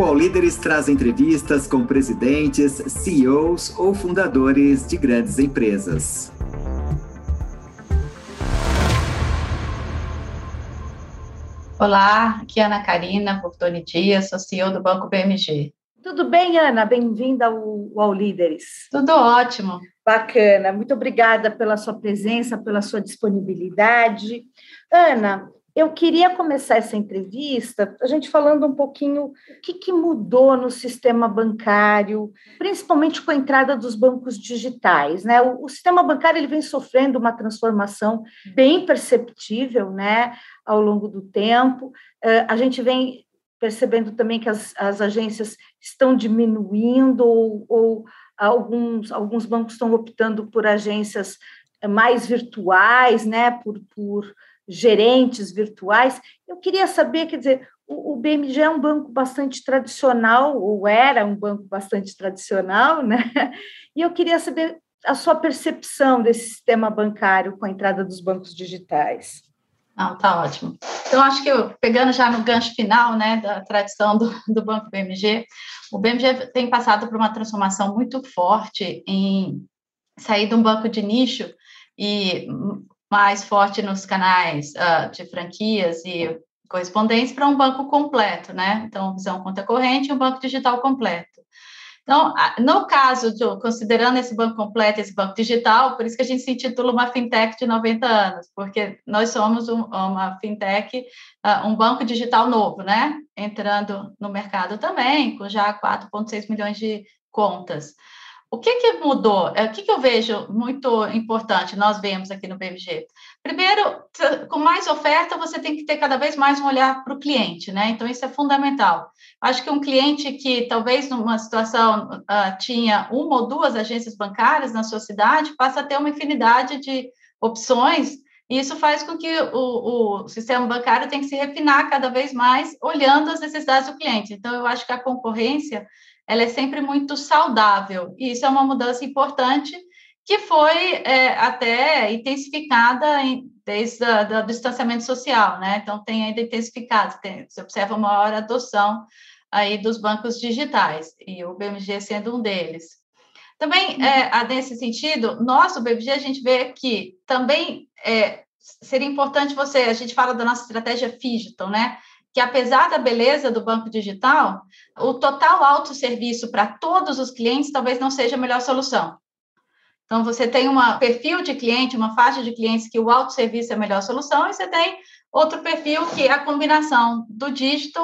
[0.00, 6.32] O All Líderes traz entrevistas com presidentes, CEOs ou fundadores de grandes empresas.
[11.78, 15.74] Olá, aqui é Ana Karina Portoni Dias, sou CEO do Banco BMG.
[16.02, 16.86] Tudo bem, Ana?
[16.86, 18.88] Bem-vinda ao, ao Líderes.
[18.90, 19.80] Tudo ótimo.
[20.02, 20.72] Bacana.
[20.72, 24.44] Muito obrigada pela sua presença, pela sua disponibilidade.
[24.90, 25.46] Ana,
[25.80, 30.70] eu queria começar essa entrevista a gente falando um pouquinho o que, que, mudou no
[30.70, 35.24] sistema bancário, principalmente com a entrada dos bancos digitais.
[35.24, 35.40] Né?
[35.40, 38.22] O, o, sistema bancário ele vem sofrendo uma transformação
[38.54, 41.86] bem perceptível né, ao longo do tempo.
[42.22, 43.24] Uh, a gente vem
[43.58, 48.04] percebendo também que as, as agências estão diminuindo ou, ou
[48.36, 51.38] alguns, alguns bancos estão optando por agências
[51.88, 54.34] mais virtuais, né, por, por
[54.70, 56.20] gerentes virtuais.
[56.48, 61.26] Eu queria saber, quer dizer, o, o BMG é um banco bastante tradicional, ou era
[61.26, 63.30] um banco bastante tradicional, né?
[63.96, 68.54] E eu queria saber a sua percepção desse sistema bancário com a entrada dos bancos
[68.54, 69.42] digitais.
[69.96, 70.78] Não, tá ótimo.
[71.06, 74.88] Então, acho que eu, pegando já no gancho final, né, da tradição do, do Banco
[74.90, 75.44] BMG,
[75.92, 79.66] o BMG tem passado por uma transformação muito forte em
[80.18, 81.52] sair de um banco de nicho
[81.98, 82.46] e
[83.10, 88.84] mais forte nos canais uh, de franquias e correspondentes para um banco completo, né?
[88.86, 91.40] Então, visão conta corrente e um banco digital completo.
[92.02, 96.26] Então, no caso de, considerando esse banco completo, esse banco digital, por isso que a
[96.26, 101.04] gente se intitula uma fintech de 90 anos, porque nós somos um, uma fintech,
[101.46, 103.18] uh, um banco digital novo, né?
[103.36, 107.94] Entrando no mercado também, com já 4,6 milhões de contas.
[108.52, 109.52] O que, que mudou?
[109.54, 113.06] É, o que, que eu vejo muito importante, nós vemos aqui no BMG?
[113.44, 114.02] Primeiro,
[114.48, 117.70] com mais oferta, você tem que ter cada vez mais um olhar para o cliente,
[117.70, 117.90] né?
[117.90, 119.08] Então, isso é fundamental.
[119.40, 124.72] Acho que um cliente que talvez numa situação uh, tinha uma ou duas agências bancárias
[124.72, 127.08] na sua cidade, passa a ter uma infinidade de
[127.40, 128.16] opções,
[128.50, 132.32] e isso faz com que o, o sistema bancário tenha que se refinar cada vez
[132.32, 134.34] mais, olhando as necessidades do cliente.
[134.34, 135.86] Então, eu acho que a concorrência
[136.30, 138.14] ela é sempre muito saudável.
[138.16, 139.76] E isso é uma mudança importante
[140.24, 145.80] que foi é, até intensificada em, desde o distanciamento social, né?
[145.82, 149.04] Então, tem ainda intensificado, tem, você observa uma maior adoção
[149.50, 153.00] aí dos bancos digitais, e o BMG sendo um deles.
[153.58, 158.44] Também, é, nesse sentido, nosso BMG, a gente vê que também é,
[158.80, 161.98] seria importante você, a gente fala da nossa estratégia digital, né?
[162.32, 164.62] Que apesar da beleza do banco digital,
[164.98, 169.18] o total autosserviço para todos os clientes talvez não seja a melhor solução.
[170.04, 173.76] Então, você tem um perfil de cliente, uma faixa de clientes que o autosserviço é
[173.76, 174.98] a melhor solução, e você tem
[175.32, 178.00] outro perfil que é a combinação do dígito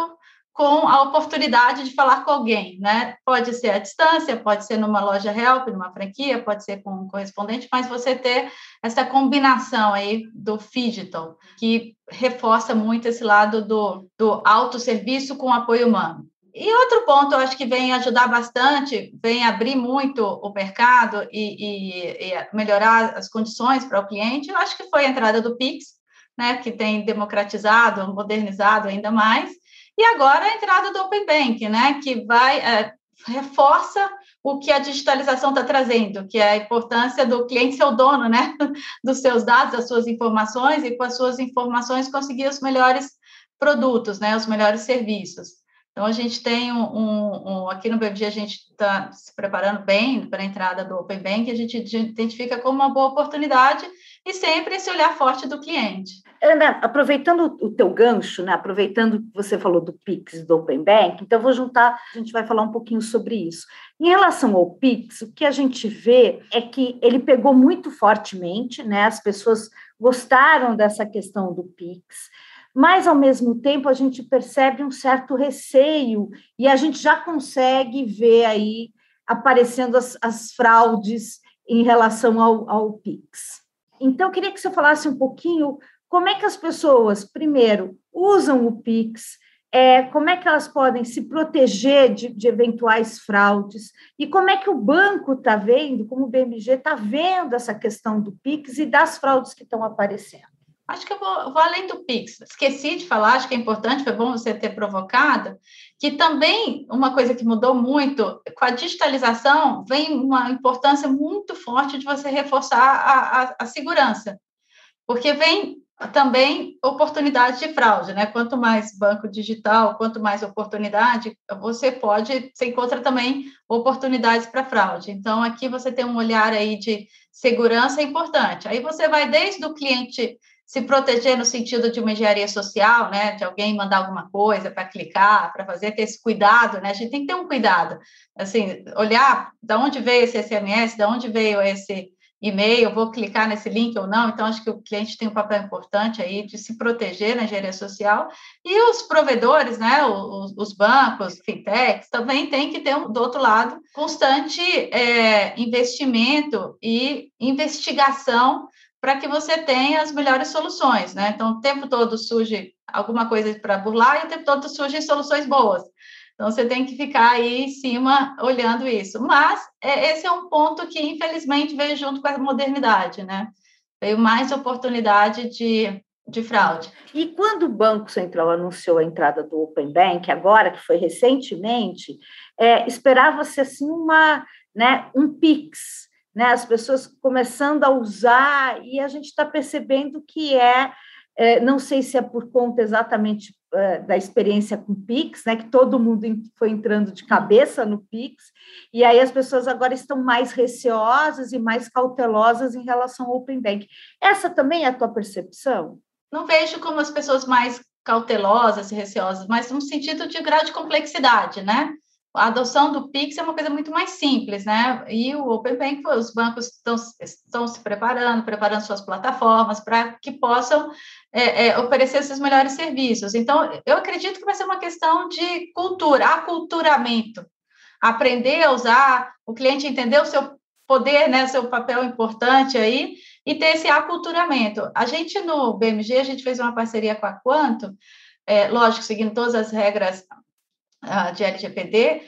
[0.56, 3.16] com a oportunidade de falar com alguém, né?
[3.26, 7.08] Pode ser à distância, pode ser numa loja help, numa franquia, pode ser com um
[7.08, 8.50] correspondente, mas você ter
[8.82, 15.88] essa combinação aí do digital, que reforça muito esse lado do, do autosserviço com apoio
[15.88, 16.26] humano.
[16.54, 22.30] E outro ponto, eu acho que vem ajudar bastante, vem abrir muito o mercado e,
[22.30, 25.54] e, e melhorar as condições para o cliente, eu acho que foi a entrada do
[25.54, 25.96] Pix,
[26.38, 29.50] né, que tem democratizado, modernizado ainda mais,
[29.98, 32.92] e agora a entrada do Open Bank, né, que vai é,
[33.26, 34.10] reforça
[34.42, 38.28] o que a digitalização está trazendo, que é a importância do cliente ser o dono,
[38.28, 38.54] né,
[39.02, 43.10] dos seus dados, das suas informações e com as suas informações conseguir os melhores
[43.58, 45.64] produtos, né, os melhores serviços.
[45.92, 49.82] Então a gente tem um, um, um aqui no BMG a gente está se preparando
[49.82, 53.88] bem para a entrada do Open Bank, a gente identifica como uma boa oportunidade
[54.26, 56.20] e sempre esse olhar forte do cliente.
[56.42, 61.22] Ana, aproveitando o teu gancho, né, aproveitando que você falou do Pix do Open Bank,
[61.22, 63.66] então vou juntar, a gente vai falar um pouquinho sobre isso.
[64.00, 68.82] Em relação ao Pix, o que a gente vê é que ele pegou muito fortemente,
[68.82, 72.28] né, as pessoas gostaram dessa questão do Pix,
[72.74, 76.28] mas ao mesmo tempo a gente percebe um certo receio
[76.58, 78.90] e a gente já consegue ver aí
[79.24, 83.55] aparecendo as, as fraudes em relação ao, ao Pix.
[84.00, 85.78] Então, eu queria que você falasse um pouquinho
[86.08, 89.38] como é que as pessoas, primeiro, usam o Pix,
[89.72, 94.56] é, como é que elas podem se proteger de, de eventuais fraudes, e como é
[94.56, 98.86] que o banco está vendo, como o BMG está vendo essa questão do Pix e
[98.86, 100.55] das fraudes que estão aparecendo.
[100.88, 102.40] Acho que eu vou, vou, além do Pix.
[102.40, 105.58] Esqueci de falar, acho que é importante, foi bom você ter provocado,
[105.98, 111.98] que também uma coisa que mudou muito, com a digitalização, vem uma importância muito forte
[111.98, 114.38] de você reforçar a, a, a segurança.
[115.06, 118.26] Porque vem também oportunidade de fraude, né?
[118.26, 125.10] Quanto mais banco digital, quanto mais oportunidade, você pode, você encontra também oportunidades para fraude.
[125.10, 128.68] Então, aqui você tem um olhar aí de segurança importante.
[128.68, 133.36] Aí você vai desde o cliente se proteger no sentido de uma engenharia social, né,
[133.36, 137.10] de alguém mandar alguma coisa para clicar, para fazer, ter esse cuidado, né, a gente
[137.10, 137.98] tem que ter um cuidado,
[138.36, 142.08] assim, olhar de onde veio esse SMS, de onde veio esse
[142.42, 145.62] e-mail, vou clicar nesse link ou não, então acho que o cliente tem um papel
[145.62, 148.28] importante aí de se proteger na engenharia social,
[148.64, 153.80] e os provedores, né, os, os bancos, fintechs, também tem que ter, do outro lado,
[153.94, 158.68] constante é, investimento e investigação
[159.00, 161.32] para que você tenha as melhores soluções, né?
[161.34, 165.46] Então, o tempo todo surge alguma coisa para burlar e o tempo todo surgem soluções
[165.46, 165.82] boas.
[166.34, 169.20] Então, você tem que ficar aí em cima olhando isso.
[169.20, 173.48] Mas é, esse é um ponto que, infelizmente, veio junto com a modernidade, né?
[174.00, 176.90] Veio mais oportunidade de, de fraude.
[177.14, 182.18] E quando o Banco Central anunciou a entrada do Open Bank, agora, que foi recentemente,
[182.60, 184.44] é, esperava-se assim uma,
[184.74, 186.05] né, um PIX,
[186.36, 190.92] né, as pessoas começando a usar, e a gente está percebendo que é,
[191.34, 195.70] é, não sei se é por conta exatamente é, da experiência com Pix, né, que
[195.70, 196.26] todo mundo
[196.58, 198.52] foi entrando de cabeça no Pix,
[198.92, 203.58] e aí as pessoas agora estão mais receosas e mais cautelosas em relação ao Open
[203.58, 203.88] Bank.
[204.20, 205.98] Essa também é a tua percepção?
[206.30, 210.72] Não vejo como as pessoas mais cautelosas e receosas, mas no sentido de grau de
[210.72, 211.94] complexidade, né?
[212.36, 215.04] A adoção do Pix é uma coisa muito mais simples, né?
[215.08, 220.32] E o Open Bank, os bancos estão, estão se preparando, preparando suas plataformas para que
[220.32, 220.90] possam
[221.32, 223.34] é, é, oferecer esses melhores serviços.
[223.34, 227.44] Então, eu acredito que vai ser uma questão de cultura, aculturamento.
[228.00, 230.56] Aprender a usar, o cliente entender o seu
[230.86, 234.88] poder, né, seu papel importante aí, e ter esse aculturamento.
[234.94, 237.92] A gente, no BMG, a gente fez uma parceria com a Quanto,
[238.46, 240.24] é, lógico, seguindo todas as regras
[241.34, 242.22] de LGPD,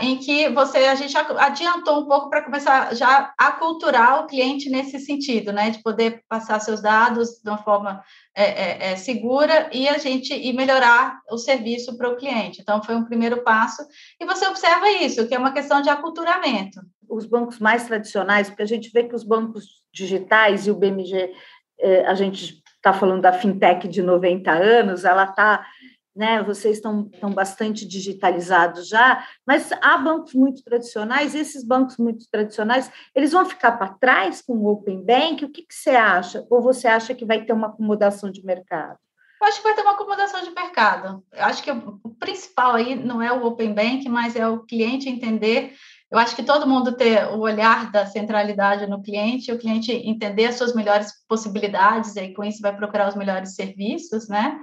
[0.00, 4.70] em que você a gente adiantou um pouco para começar já a culturar o cliente
[4.70, 8.02] nesse sentido, né, de poder passar seus dados de uma forma
[8.34, 12.62] é, é, é, segura e a gente e melhorar o serviço para o cliente.
[12.62, 13.82] Então foi um primeiro passo
[14.18, 16.80] e você observa isso, que é uma questão de aculturamento.
[17.08, 21.30] Os bancos mais tradicionais, porque a gente vê que os bancos digitais e o BMG,
[21.78, 25.66] é, a gente está falando da fintech de 90 anos, ela está
[26.14, 26.42] né?
[26.42, 32.90] Vocês estão, estão bastante digitalizados já, mas há bancos muito tradicionais, esses bancos muito tradicionais,
[33.14, 35.44] eles vão ficar para trás com o Open Bank?
[35.44, 36.46] O que, que você acha?
[36.48, 38.98] Ou você acha que vai ter uma acomodação de mercado?
[39.40, 41.22] Eu acho que vai ter uma acomodação de mercado.
[41.30, 45.08] Eu acho que o principal aí não é o Open Bank, mas é o cliente
[45.08, 45.74] entender.
[46.10, 50.46] Eu acho que todo mundo ter o olhar da centralidade no cliente, o cliente entender
[50.46, 54.58] as suas melhores possibilidades, e aí com isso vai procurar os melhores serviços, né?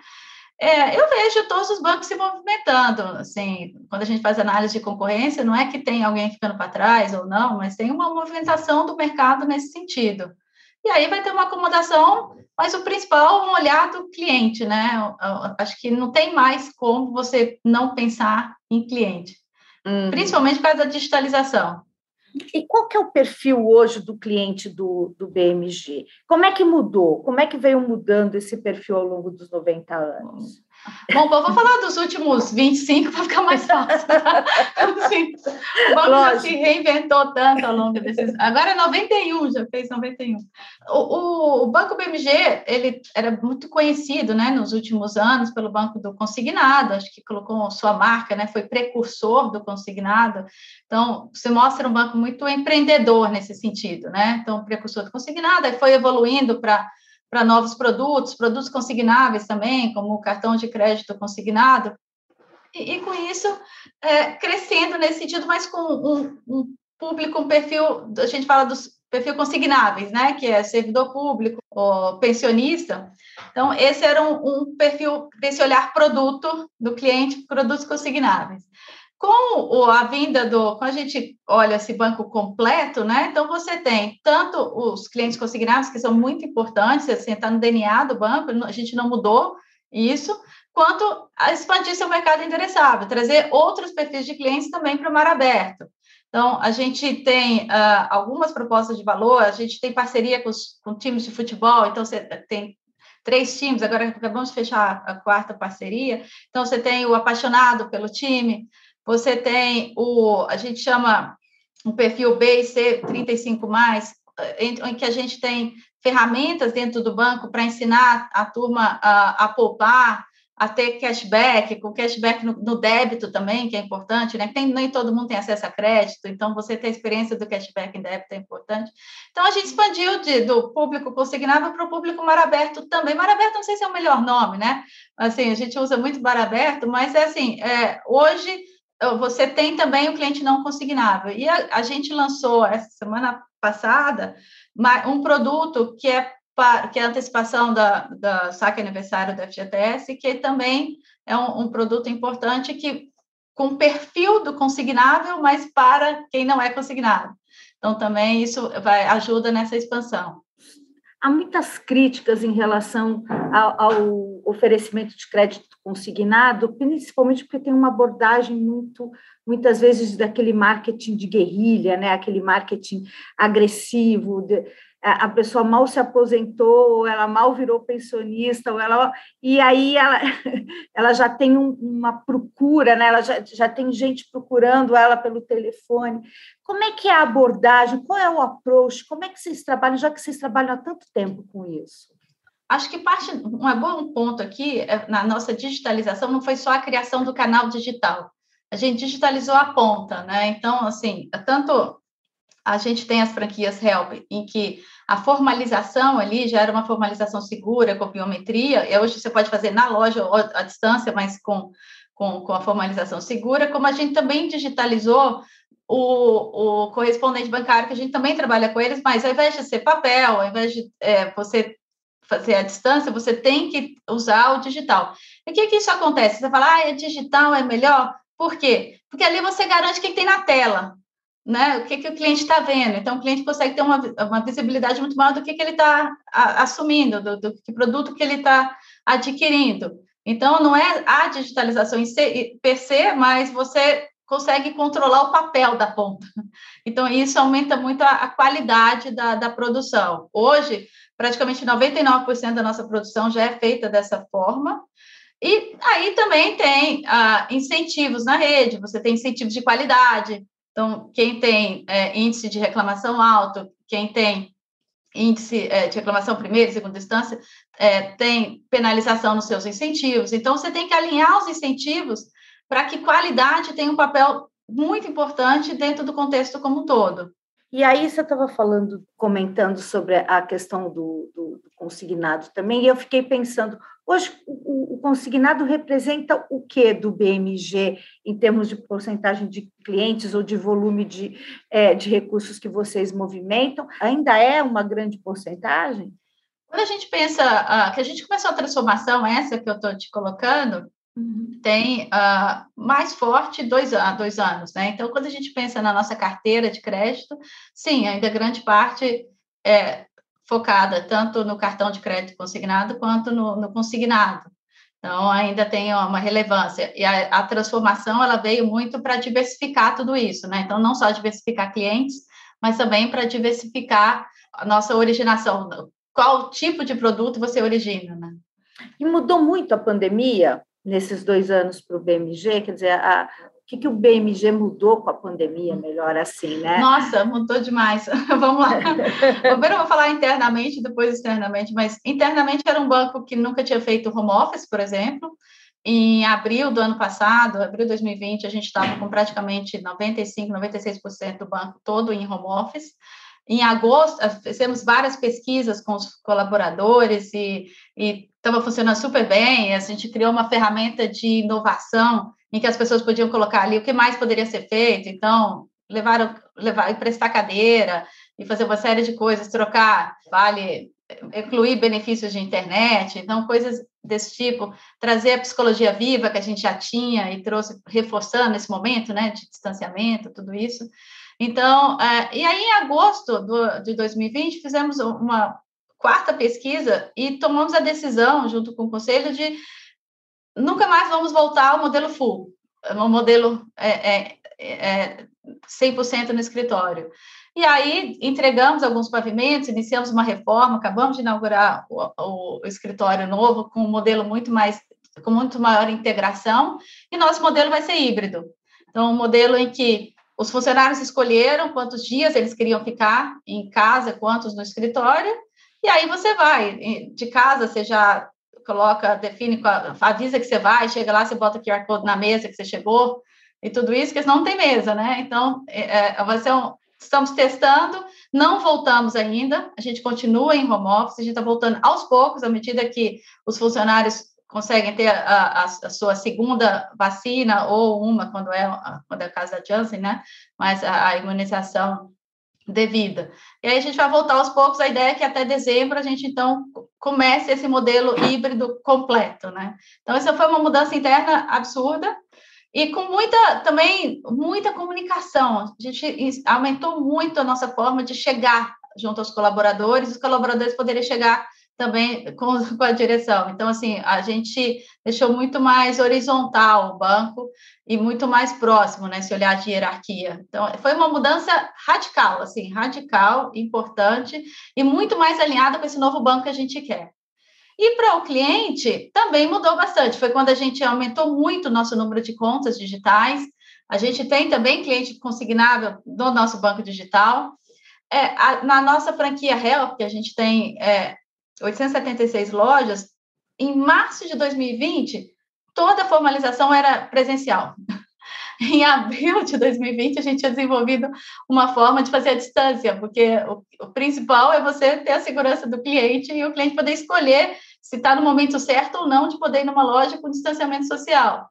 [0.62, 3.02] É, eu vejo todos os bancos se movimentando.
[3.18, 6.70] Assim, quando a gente faz análise de concorrência, não é que tem alguém ficando para
[6.70, 10.32] trás ou não, mas tem uma movimentação do mercado nesse sentido.
[10.86, 14.92] E aí vai ter uma acomodação, mas o principal é um olhar do cliente, né?
[14.94, 19.38] Eu, eu, acho que não tem mais como você não pensar em cliente,
[19.84, 20.12] uhum.
[20.12, 21.82] principalmente por causa da digitalização.
[22.54, 26.06] E qual que é o perfil hoje do cliente do, do BMG?
[26.28, 27.22] Como é que mudou?
[27.24, 30.64] Como é que veio mudando esse perfil ao longo dos 90 anos?
[31.14, 34.08] Bom, vou falar dos últimos 25 para ficar mais fácil.
[35.04, 35.34] assim,
[35.92, 38.34] o banco já se reinventou tanto ao longo desses.
[38.40, 40.38] Agora é 91, já fez 91.
[40.90, 46.00] O, o, o Banco BMG ele era muito conhecido né, nos últimos anos pelo Banco
[46.00, 50.46] do Consignado, acho que colocou sua marca, né, foi precursor do consignado.
[50.86, 54.40] Então, se mostra um banco muito empreendedor nesse sentido, né?
[54.42, 56.90] Então, precursor do consignado, aí foi evoluindo para
[57.32, 61.96] para novos produtos, produtos consignáveis também, como o cartão de crédito consignado,
[62.76, 63.48] e, e com isso
[64.02, 69.00] é, crescendo nesse sentido, mas com um, um, público, um perfil, a gente fala dos
[69.10, 73.12] perfil consignáveis, né, que é servidor público ou pensionista.
[73.52, 78.64] Então, esse era um, um perfil desse olhar produto do cliente, produtos consignáveis.
[79.22, 83.28] Com a vinda do, quando a gente olha esse banco completo, né?
[83.30, 88.06] Então você tem tanto os clientes consignados, que são muito importantes, assim, está no DNA
[88.06, 89.56] do banco, a gente não mudou
[89.92, 90.36] isso,
[90.74, 95.28] quanto a expandir seu mercado endereçável, trazer outros perfis de clientes também para o mar
[95.28, 95.86] aberto.
[96.30, 100.80] Então, a gente tem uh, algumas propostas de valor, a gente tem parceria com, os,
[100.84, 102.76] com times de futebol, então você tem
[103.24, 108.10] três times, agora acabamos de fechar a quarta parceria, então você tem o apaixonado pelo
[108.10, 108.68] time,
[109.06, 111.38] você tem o, a gente chama
[111.86, 114.14] o perfil B e C 35 mais,
[114.60, 119.46] em, em que a gente tem ferramentas dentro do banco para ensinar a turma a,
[119.46, 120.26] a poupar,
[120.62, 124.48] a ter cashback, com cashback no, no, débito também, que é importante, né?
[124.54, 127.98] Tem, nem todo mundo tem acesso a crédito, então você ter a experiência do cashback
[127.98, 128.92] em débito é importante.
[129.32, 133.16] Então, a gente expandiu de, do público consignável para o público mar aberto também.
[133.16, 134.84] Mar aberto não sei se é o melhor nome, né?
[135.18, 138.64] Assim, a gente usa muito mar aberto, mas é assim, é, hoje
[139.18, 141.32] você tem também o cliente não consignável.
[141.32, 144.36] E a, a gente lançou essa semana passada
[145.06, 146.32] um produto que é
[146.92, 151.72] que é a antecipação da, da saque aniversário da FGTS, que também é um, um
[151.72, 153.10] produto importante que
[153.56, 157.34] com perfil do consignável, mas para quem não é consignado.
[157.78, 160.42] Então, também isso vai, ajuda nessa expansão.
[161.22, 167.90] Há muitas críticas em relação ao, ao, oferecimento de crédito consignado, principalmente porque tem uma
[167.90, 169.12] abordagem muito,
[169.46, 172.12] muitas vezes, daquele marketing de guerrilha, né?
[172.12, 173.04] aquele marketing
[173.38, 174.66] agressivo, de,
[175.02, 179.12] a pessoa mal se aposentou, ou ela mal virou pensionista, ou ela,
[179.42, 180.20] e aí ela,
[180.96, 183.08] ela já tem um, uma procura, né?
[183.08, 186.22] ela já, já tem gente procurando ela pelo telefone.
[186.64, 188.04] Como é que é a abordagem?
[188.04, 189.04] Qual é o approach?
[189.08, 192.21] Como é que vocês trabalham, já que vocês trabalham há tanto tempo com isso?
[192.72, 196.80] Acho que parte, um bom ponto aqui, é, na nossa digitalização, não foi só a
[196.80, 198.32] criação do canal digital.
[198.72, 200.48] A gente digitalizou a ponta, né?
[200.48, 202.00] Então, assim, tanto
[202.64, 207.42] a gente tem as franquias Help, em que a formalização ali já era uma formalização
[207.42, 211.72] segura, com biometria, e hoje você pode fazer na loja ou à distância, mas com,
[212.16, 215.42] com, com a formalização segura, como a gente também digitalizou
[215.90, 219.64] o, o correspondente bancário, que a gente também trabalha com eles, mas ao invés de
[219.66, 221.76] ser papel, ao invés de é, você
[222.32, 225.14] fazer à distância, você tem que usar o digital.
[225.46, 226.40] E o que, que isso acontece?
[226.40, 228.16] Você fala, ah, é digital, é melhor?
[228.38, 229.00] Por quê?
[229.10, 230.96] Porque ali você garante o que tem na tela
[231.46, 232.98] né, o que, que o cliente está vendo.
[232.98, 236.16] Então, o cliente consegue ter uma, uma visibilidade muito maior do que, que ele está
[236.32, 239.92] assumindo, do, do que produto que ele está adquirindo.
[240.26, 245.76] Então, não é a digitalização em si, per se, mas você consegue controlar o papel
[245.78, 246.26] da ponta.
[246.84, 250.30] Então, isso aumenta muito a, a qualidade da, da produção.
[250.34, 250.88] Hoje,
[251.18, 254.84] praticamente 99% da nossa produção já é feita dessa forma,
[255.42, 261.40] e aí também tem ah, incentivos na rede, você tem incentivos de qualidade, então, quem
[261.40, 264.56] tem é, índice de reclamação alto, quem tem
[265.14, 267.40] índice é, de reclamação primeira e segunda instância,
[267.78, 270.32] é, tem penalização nos seus incentivos.
[270.32, 272.22] Então, você tem que alinhar os incentivos
[272.70, 277.34] para que qualidade tenha um papel muito importante dentro do contexto como um todo.
[277.72, 282.88] E aí você estava falando, comentando sobre a questão do, do, do, consignado também, e
[282.88, 288.76] eu fiquei pensando, hoje o, o, consignado representa o que do BMG em termos de
[288.76, 291.38] porcentagem de clientes ou de volume de,
[291.70, 293.88] é, de recursos que vocês movimentam?
[294.02, 296.14] Ainda é uma grande porcentagem?
[296.68, 299.98] Quando a gente pensa uh, que a gente começou a transformação, essa que eu estou
[299.98, 301.60] te colocando, Uhum.
[301.62, 304.90] tem uh, mais forte dois, dois anos, né?
[304.90, 307.38] Então, quando a gente pensa na nossa carteira de crédito,
[307.76, 309.26] sim, ainda grande parte
[309.66, 310.06] é
[310.48, 314.50] focada tanto no cartão de crédito consignado quanto no, no consignado.
[315.00, 316.94] Então, ainda tem uma relevância.
[316.96, 320.62] E a, a transformação, ela veio muito para diversificar tudo isso, né?
[320.62, 322.16] Então, não só diversificar clientes,
[322.62, 325.70] mas também para diversificar a nossa originação.
[326.14, 328.32] Qual tipo de produto você origina, né?
[329.00, 332.62] E mudou muito a pandemia nesses dois anos para o BMG?
[332.62, 336.80] Quer dizer, a, o que, que o BMG mudou com a pandemia, melhor assim, né?
[336.80, 338.08] Nossa, mudou demais.
[338.28, 338.80] Vamos lá.
[339.42, 343.80] Primeiro eu vou falar internamente, depois externamente, mas internamente era um banco que nunca tinha
[343.80, 345.32] feito home office, por exemplo.
[345.84, 351.40] Em abril do ano passado, abril de 2020, a gente estava com praticamente 95, 96%
[351.40, 352.92] do banco todo em home office.
[353.48, 357.66] Em agosto, fizemos várias pesquisas com os colaboradores e
[358.42, 359.74] estava funcionando super bem.
[359.76, 363.84] A gente criou uma ferramenta de inovação em que as pessoas podiam colocar ali o
[363.84, 365.08] que mais poderia ser feito.
[365.08, 368.06] Então, levar, levar emprestar cadeira
[368.38, 370.90] e fazer uma série de coisas, trocar vale,
[371.36, 376.62] incluir benefícios de internet, então coisas desse tipo, trazer a psicologia viva que a gente
[376.62, 380.84] já tinha e trouxe reforçando esse momento, né, de distanciamento, tudo isso.
[381.40, 385.60] Então, é, e aí em agosto do, de 2020 fizemos uma
[386.02, 389.58] quarta pesquisa e tomamos a decisão, junto com o conselho, de
[390.58, 392.50] nunca mais vamos voltar ao modelo full,
[392.84, 395.28] ao modelo é, é, é
[395.82, 397.10] 100% no escritório.
[397.56, 403.70] E aí entregamos alguns pavimentos, iniciamos uma reforma, acabamos de inaugurar o, o escritório novo
[403.70, 404.82] com um modelo muito mais,
[405.24, 406.78] com muito maior integração,
[407.12, 408.46] e nosso modelo vai ser híbrido.
[408.90, 414.14] Então, um modelo em que os funcionários escolheram quantos dias eles queriam ficar em casa,
[414.14, 415.32] quantos no escritório,
[415.84, 416.76] E aí você vai,
[417.14, 418.30] de casa você já
[418.66, 419.62] coloca, define,
[420.00, 422.64] avisa que você vai, chega lá, você bota o QR Code na mesa que você
[422.64, 423.22] chegou,
[423.62, 425.20] e tudo isso, porque não tem mesa, né?
[425.20, 425.82] Então, é,
[426.20, 431.24] é, ser um, estamos testando, não voltamos ainda, a gente continua em home office, a
[431.24, 435.90] gente está voltando aos poucos, à medida que os funcionários conseguem ter a, a, a,
[435.90, 438.68] sua segunda vacina ou uma, quando é,
[439.08, 440.22] quando é o caso da Janssen, né?
[440.58, 442.12] Mas a, a imunização
[442.68, 443.32] devida.
[443.64, 446.02] E aí a gente vai voltar aos poucos, a ideia é que até dezembro a
[446.02, 446.64] gente, então,
[447.00, 449.76] comece esse modelo híbrido completo, né?
[450.02, 452.16] Então, essa foi uma mudança interna absurda,
[452.74, 455.60] e com muita, também, muita comunicação.
[455.60, 461.04] A gente aumentou muito a nossa forma de chegar junto aos colaboradores, os colaboradores poderiam
[461.04, 461.48] chegar
[461.78, 463.50] também com, com a direção.
[463.50, 467.50] Então, assim, a gente deixou muito mais horizontal o banco
[467.88, 470.40] e muito mais próximo, né, esse olhar de hierarquia.
[470.48, 471.52] Então, foi uma mudança
[471.88, 474.44] radical, assim, radical, importante
[474.76, 477.12] e muito mais alinhada com esse novo banco que a gente quer.
[477.82, 480.18] E para o cliente também mudou bastante.
[480.18, 483.44] Foi quando a gente aumentou muito o nosso número de contas digitais.
[483.90, 487.54] A gente tem também cliente consignável do nosso banco digital.
[488.14, 491.16] É, a, na nossa franquia Help, que a gente tem é,
[491.62, 493.10] 876 lojas,
[493.60, 495.30] em março de 2020,
[495.74, 497.76] toda a formalização era presencial.
[498.62, 501.10] em abril de 2020, a gente tinha desenvolvido
[501.50, 505.68] uma forma de fazer a distância, porque o, o principal é você ter a segurança
[505.68, 509.40] do cliente e o cliente poder escolher se está no momento certo ou não de
[509.40, 511.50] poder ir numa loja com distanciamento social.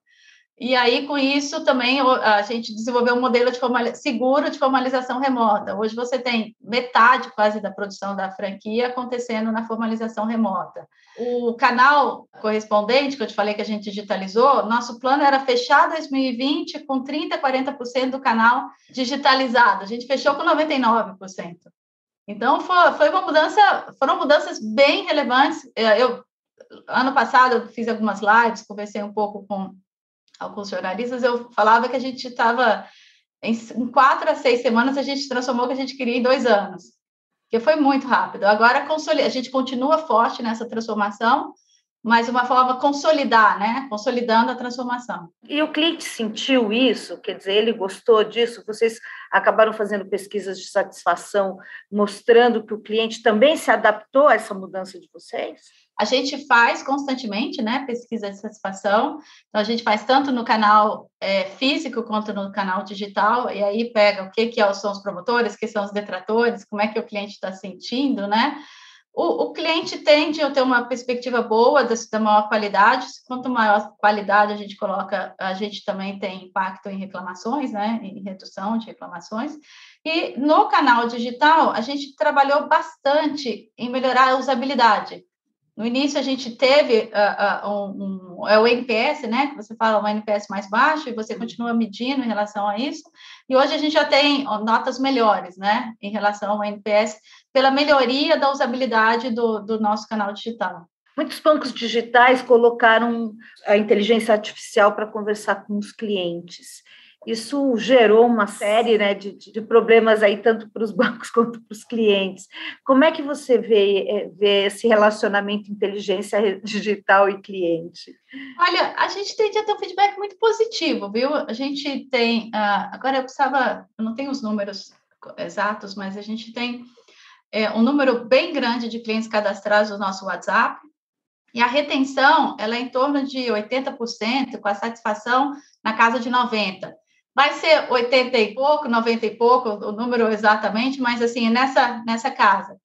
[0.63, 3.59] E aí, com isso, também a gente desenvolveu um modelo de
[3.97, 5.75] seguro de formalização remota.
[5.75, 10.87] Hoje você tem metade quase da produção da franquia acontecendo na formalização remota.
[11.17, 15.89] O canal correspondente, que eu te falei que a gente digitalizou, nosso plano era fechar
[15.89, 19.83] 2020 com 30%, 40% do canal digitalizado.
[19.83, 21.57] A gente fechou com 99%.
[22.29, 25.63] Então, foi, uma mudança, foram mudanças bem relevantes.
[25.75, 26.23] Eu,
[26.87, 29.75] ano passado, eu fiz algumas lives, conversei um pouco com
[30.41, 32.87] alguns jornalistas, eu falava que a gente estava,
[33.43, 33.55] em,
[33.89, 36.85] quatro a seis semanas, a gente transformou o que a gente queria em dois anos,
[37.51, 38.45] que foi muito rápido.
[38.45, 41.53] Agora, a gente continua forte nessa transformação,
[42.03, 43.87] mas uma forma consolidar, né?
[43.91, 45.29] Consolidando a transformação.
[45.47, 47.19] E o cliente sentiu isso?
[47.19, 48.65] Quer dizer, ele gostou disso?
[48.67, 48.99] Vocês
[49.31, 51.59] acabaram fazendo pesquisas de satisfação
[51.93, 55.61] mostrando que o cliente também se adaptou a essa mudança de vocês?
[56.01, 59.19] A gente faz constantemente, né, pesquisa de satisfação.
[59.49, 63.93] Então, a gente faz tanto no canal é, físico quanto no canal digital, e aí
[63.93, 67.07] pega o que, que são os promotores, que são os detratores, como é que o
[67.07, 68.57] cliente está sentindo, né?
[69.13, 73.07] O, o, cliente tende a ter uma perspectiva boa da, da maior qualidade.
[73.27, 78.01] Quanto maior qualidade a gente coloca, a gente também tem impacto em reclamações, né?
[78.03, 79.53] Em redução de reclamações.
[80.03, 85.25] E no canal digital, a gente trabalhou bastante em melhorar a usabilidade.
[85.81, 89.47] No início, a gente teve uh, uh, um, um, é o NPS, né?
[89.47, 93.05] Que você fala um NPS mais baixo e você continua medindo em relação a isso.
[93.49, 95.95] E hoje a gente já tem notas melhores, né?
[96.03, 97.17] Em relação ao NPS,
[97.51, 100.85] pela melhoria da usabilidade do, do nosso canal digital.
[101.17, 103.33] Muitos bancos digitais colocaram
[103.67, 106.83] a inteligência artificial para conversar com os clientes.
[107.27, 111.75] Isso gerou uma série né, de, de problemas aí, tanto para os bancos quanto para
[111.75, 112.49] os clientes.
[112.85, 118.15] Como é que você vê, é, vê esse relacionamento inteligência digital e cliente?
[118.59, 121.35] Olha, a gente tem a ter um feedback muito positivo, viu?
[121.35, 124.93] A gente tem, uh, agora eu precisava, eu não tenho os números
[125.37, 126.85] exatos, mas a gente tem
[127.53, 130.81] é, um número bem grande de clientes cadastrados no nosso WhatsApp,
[131.53, 135.53] e a retenção, ela é em torno de 80%, com a satisfação
[135.83, 136.93] na casa de 90%.
[137.35, 142.31] Vai ser 80 e pouco, 90 e pouco, o número exatamente, mas assim, nessa, nessa
[142.31, 142.77] casa.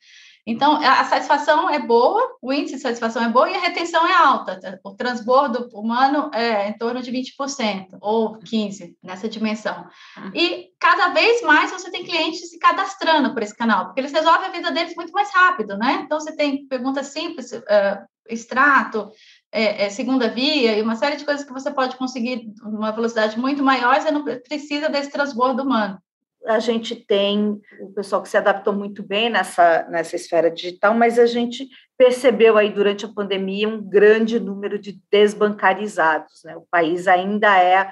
[0.47, 4.13] Então, a satisfação é boa, o índice de satisfação é bom e a retenção é
[4.13, 4.79] alta.
[4.83, 9.87] O transbordo humano é em torno de 20%, ou 15% nessa dimensão.
[10.17, 10.31] Uhum.
[10.35, 14.47] E cada vez mais você tem clientes se cadastrando por esse canal, porque eles resolvem
[14.47, 16.03] a vida deles muito mais rápido, né?
[16.05, 19.11] Então, você tem perguntas simples, uh, extrato,
[19.55, 23.39] é, é, segunda via e uma série de coisas que você pode conseguir uma velocidade
[23.39, 25.97] muito maior, você não precisa desse transbordo humano.
[26.45, 31.17] A gente tem o pessoal que se adaptou muito bem nessa, nessa esfera digital, mas
[31.17, 36.43] a gente percebeu aí durante a pandemia um grande número de desbancarizados.
[36.43, 36.55] Né?
[36.57, 37.91] O país ainda é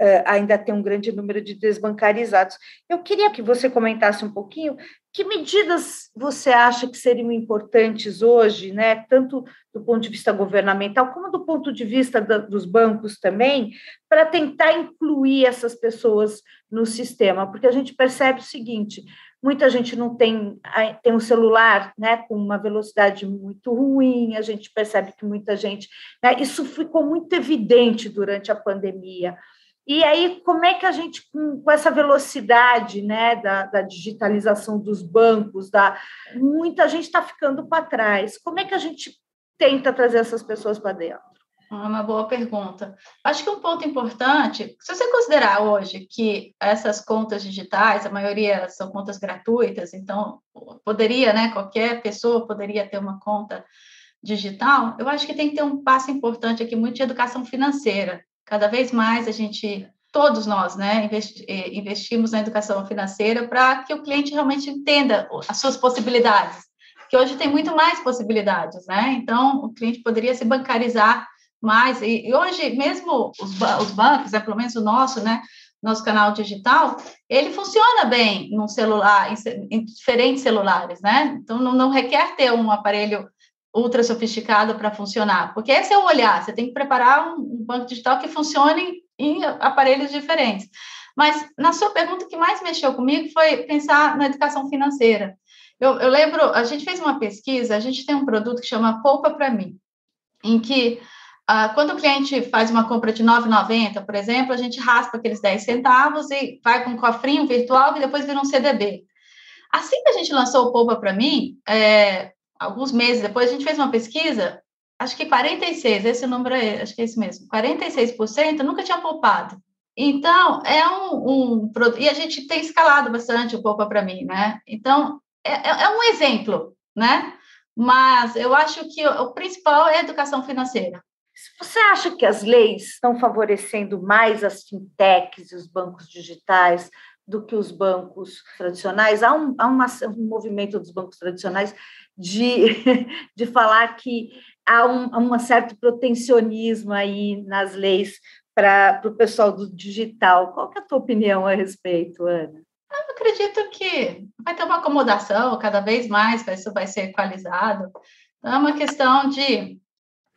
[0.00, 2.56] uh, ainda tem um grande número de desbancarizados.
[2.88, 4.76] Eu queria que você comentasse um pouquinho
[5.12, 9.44] que medidas você acha que seriam importantes hoje, né, tanto
[9.74, 13.72] do ponto de vista governamental como do ponto de vista da, dos bancos também,
[14.08, 19.04] para tentar incluir essas pessoas no sistema, porque a gente percebe o seguinte:
[19.42, 20.60] muita gente não tem,
[21.02, 25.88] tem um celular né, com uma velocidade muito ruim, a gente percebe que muita gente.
[26.22, 29.36] Né, isso ficou muito evidente durante a pandemia.
[29.86, 34.78] E aí, como é que a gente, com, com essa velocidade né, da, da, digitalização
[34.78, 35.98] dos bancos, da,
[36.34, 39.18] muita gente está ficando para trás, como é que a gente
[39.58, 41.30] tenta trazer essas pessoas para dentro?
[41.72, 42.96] É uma boa pergunta.
[43.22, 48.68] Acho que um ponto importante, se você considerar hoje que essas contas digitais, a maioria
[48.68, 50.40] são contas gratuitas, então
[50.84, 53.64] poderia, né, qualquer pessoa poderia ter uma conta
[54.20, 58.24] digital, eu acho que tem que ter um passo importante aqui muito de educação financeira.
[58.44, 61.08] Cada vez mais a gente, todos nós, né,
[61.48, 66.64] eh, investimos na educação financeira para que o cliente realmente entenda as suas possibilidades,
[67.08, 69.18] que hoje tem muito mais possibilidades, né?
[69.20, 71.26] Então, o cliente poderia se bancarizar
[71.60, 72.00] mais.
[72.02, 75.42] E, hoje, mesmo os, os bancos, né, pelo menos o nosso, né,
[75.82, 76.96] nosso canal digital,
[77.28, 81.38] ele funciona bem num celular, em, em diferentes celulares, né?
[81.42, 83.28] Então, não, não, requer ter um aparelho
[83.74, 87.64] ultra sofisticado para funcionar, porque esse é o olhar, você tem que preparar um, um
[87.64, 90.68] banco digital que funcione em aparelhos diferentes.
[91.16, 95.36] Mas, na sua pergunta, o que mais mexeu comigo foi pensar na educação financeira.
[95.78, 99.02] Eu, eu lembro, a gente fez uma pesquisa, a gente tem um produto que chama
[99.02, 99.76] Poupa para Mim,
[100.42, 101.00] em que
[101.46, 105.16] ah, quando o cliente faz uma compra de R$ 9,90, por exemplo, a gente raspa
[105.16, 109.04] aqueles 10 centavos e vai com um cofrinho virtual e depois vira um CDB.
[109.72, 113.64] Assim que a gente lançou o Poupa para mim, é, alguns meses depois, a gente
[113.64, 114.62] fez uma pesquisa,
[114.98, 119.56] acho que 46, esse número é, acho que é esse mesmo, 46% nunca tinha poupado.
[119.96, 124.60] Então, é um, um e a gente tem escalado bastante o Poupa para mim, né?
[124.66, 127.34] Então, é, é, é um exemplo, né?
[127.76, 131.02] Mas eu acho que o principal é a educação financeira.
[131.58, 136.90] Você acha que as leis estão favorecendo mais as fintechs e os bancos digitais
[137.26, 139.22] do que os bancos tradicionais?
[139.22, 141.74] Há um, há uma, um movimento dos bancos tradicionais
[142.20, 144.30] de, de falar que
[144.66, 148.20] há um, um certo protecionismo aí nas leis
[148.54, 150.52] para o pessoal do digital.
[150.52, 152.60] Qual é a tua opinião a respeito, Ana?
[152.92, 157.90] Eu acredito que vai ter uma acomodação cada vez mais, isso vai ser equalizado.
[158.38, 159.78] Então, é uma questão de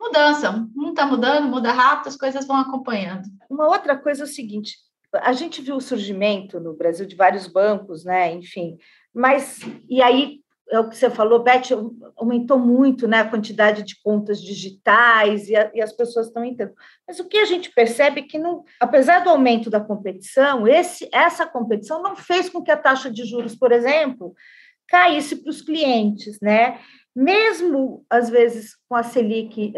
[0.00, 0.50] mudança.
[0.76, 3.24] Um está mudando, muda rápido, as coisas vão acompanhando.
[3.50, 4.76] Uma outra coisa é o seguinte:
[5.12, 8.32] a gente viu o surgimento no Brasil de vários bancos, né?
[8.32, 8.78] Enfim,
[9.12, 11.70] mas e aí é o que você falou, Beth,
[12.16, 16.74] aumentou muito né, a quantidade de contas digitais e, a, e as pessoas estão entrando.
[17.06, 21.08] Mas o que a gente percebe é que, não, apesar do aumento da competição, esse,
[21.12, 24.34] essa competição não fez com que a taxa de juros, por exemplo,
[24.88, 26.78] caísse para os clientes, né?
[27.14, 29.72] mesmo às vezes com a Selic,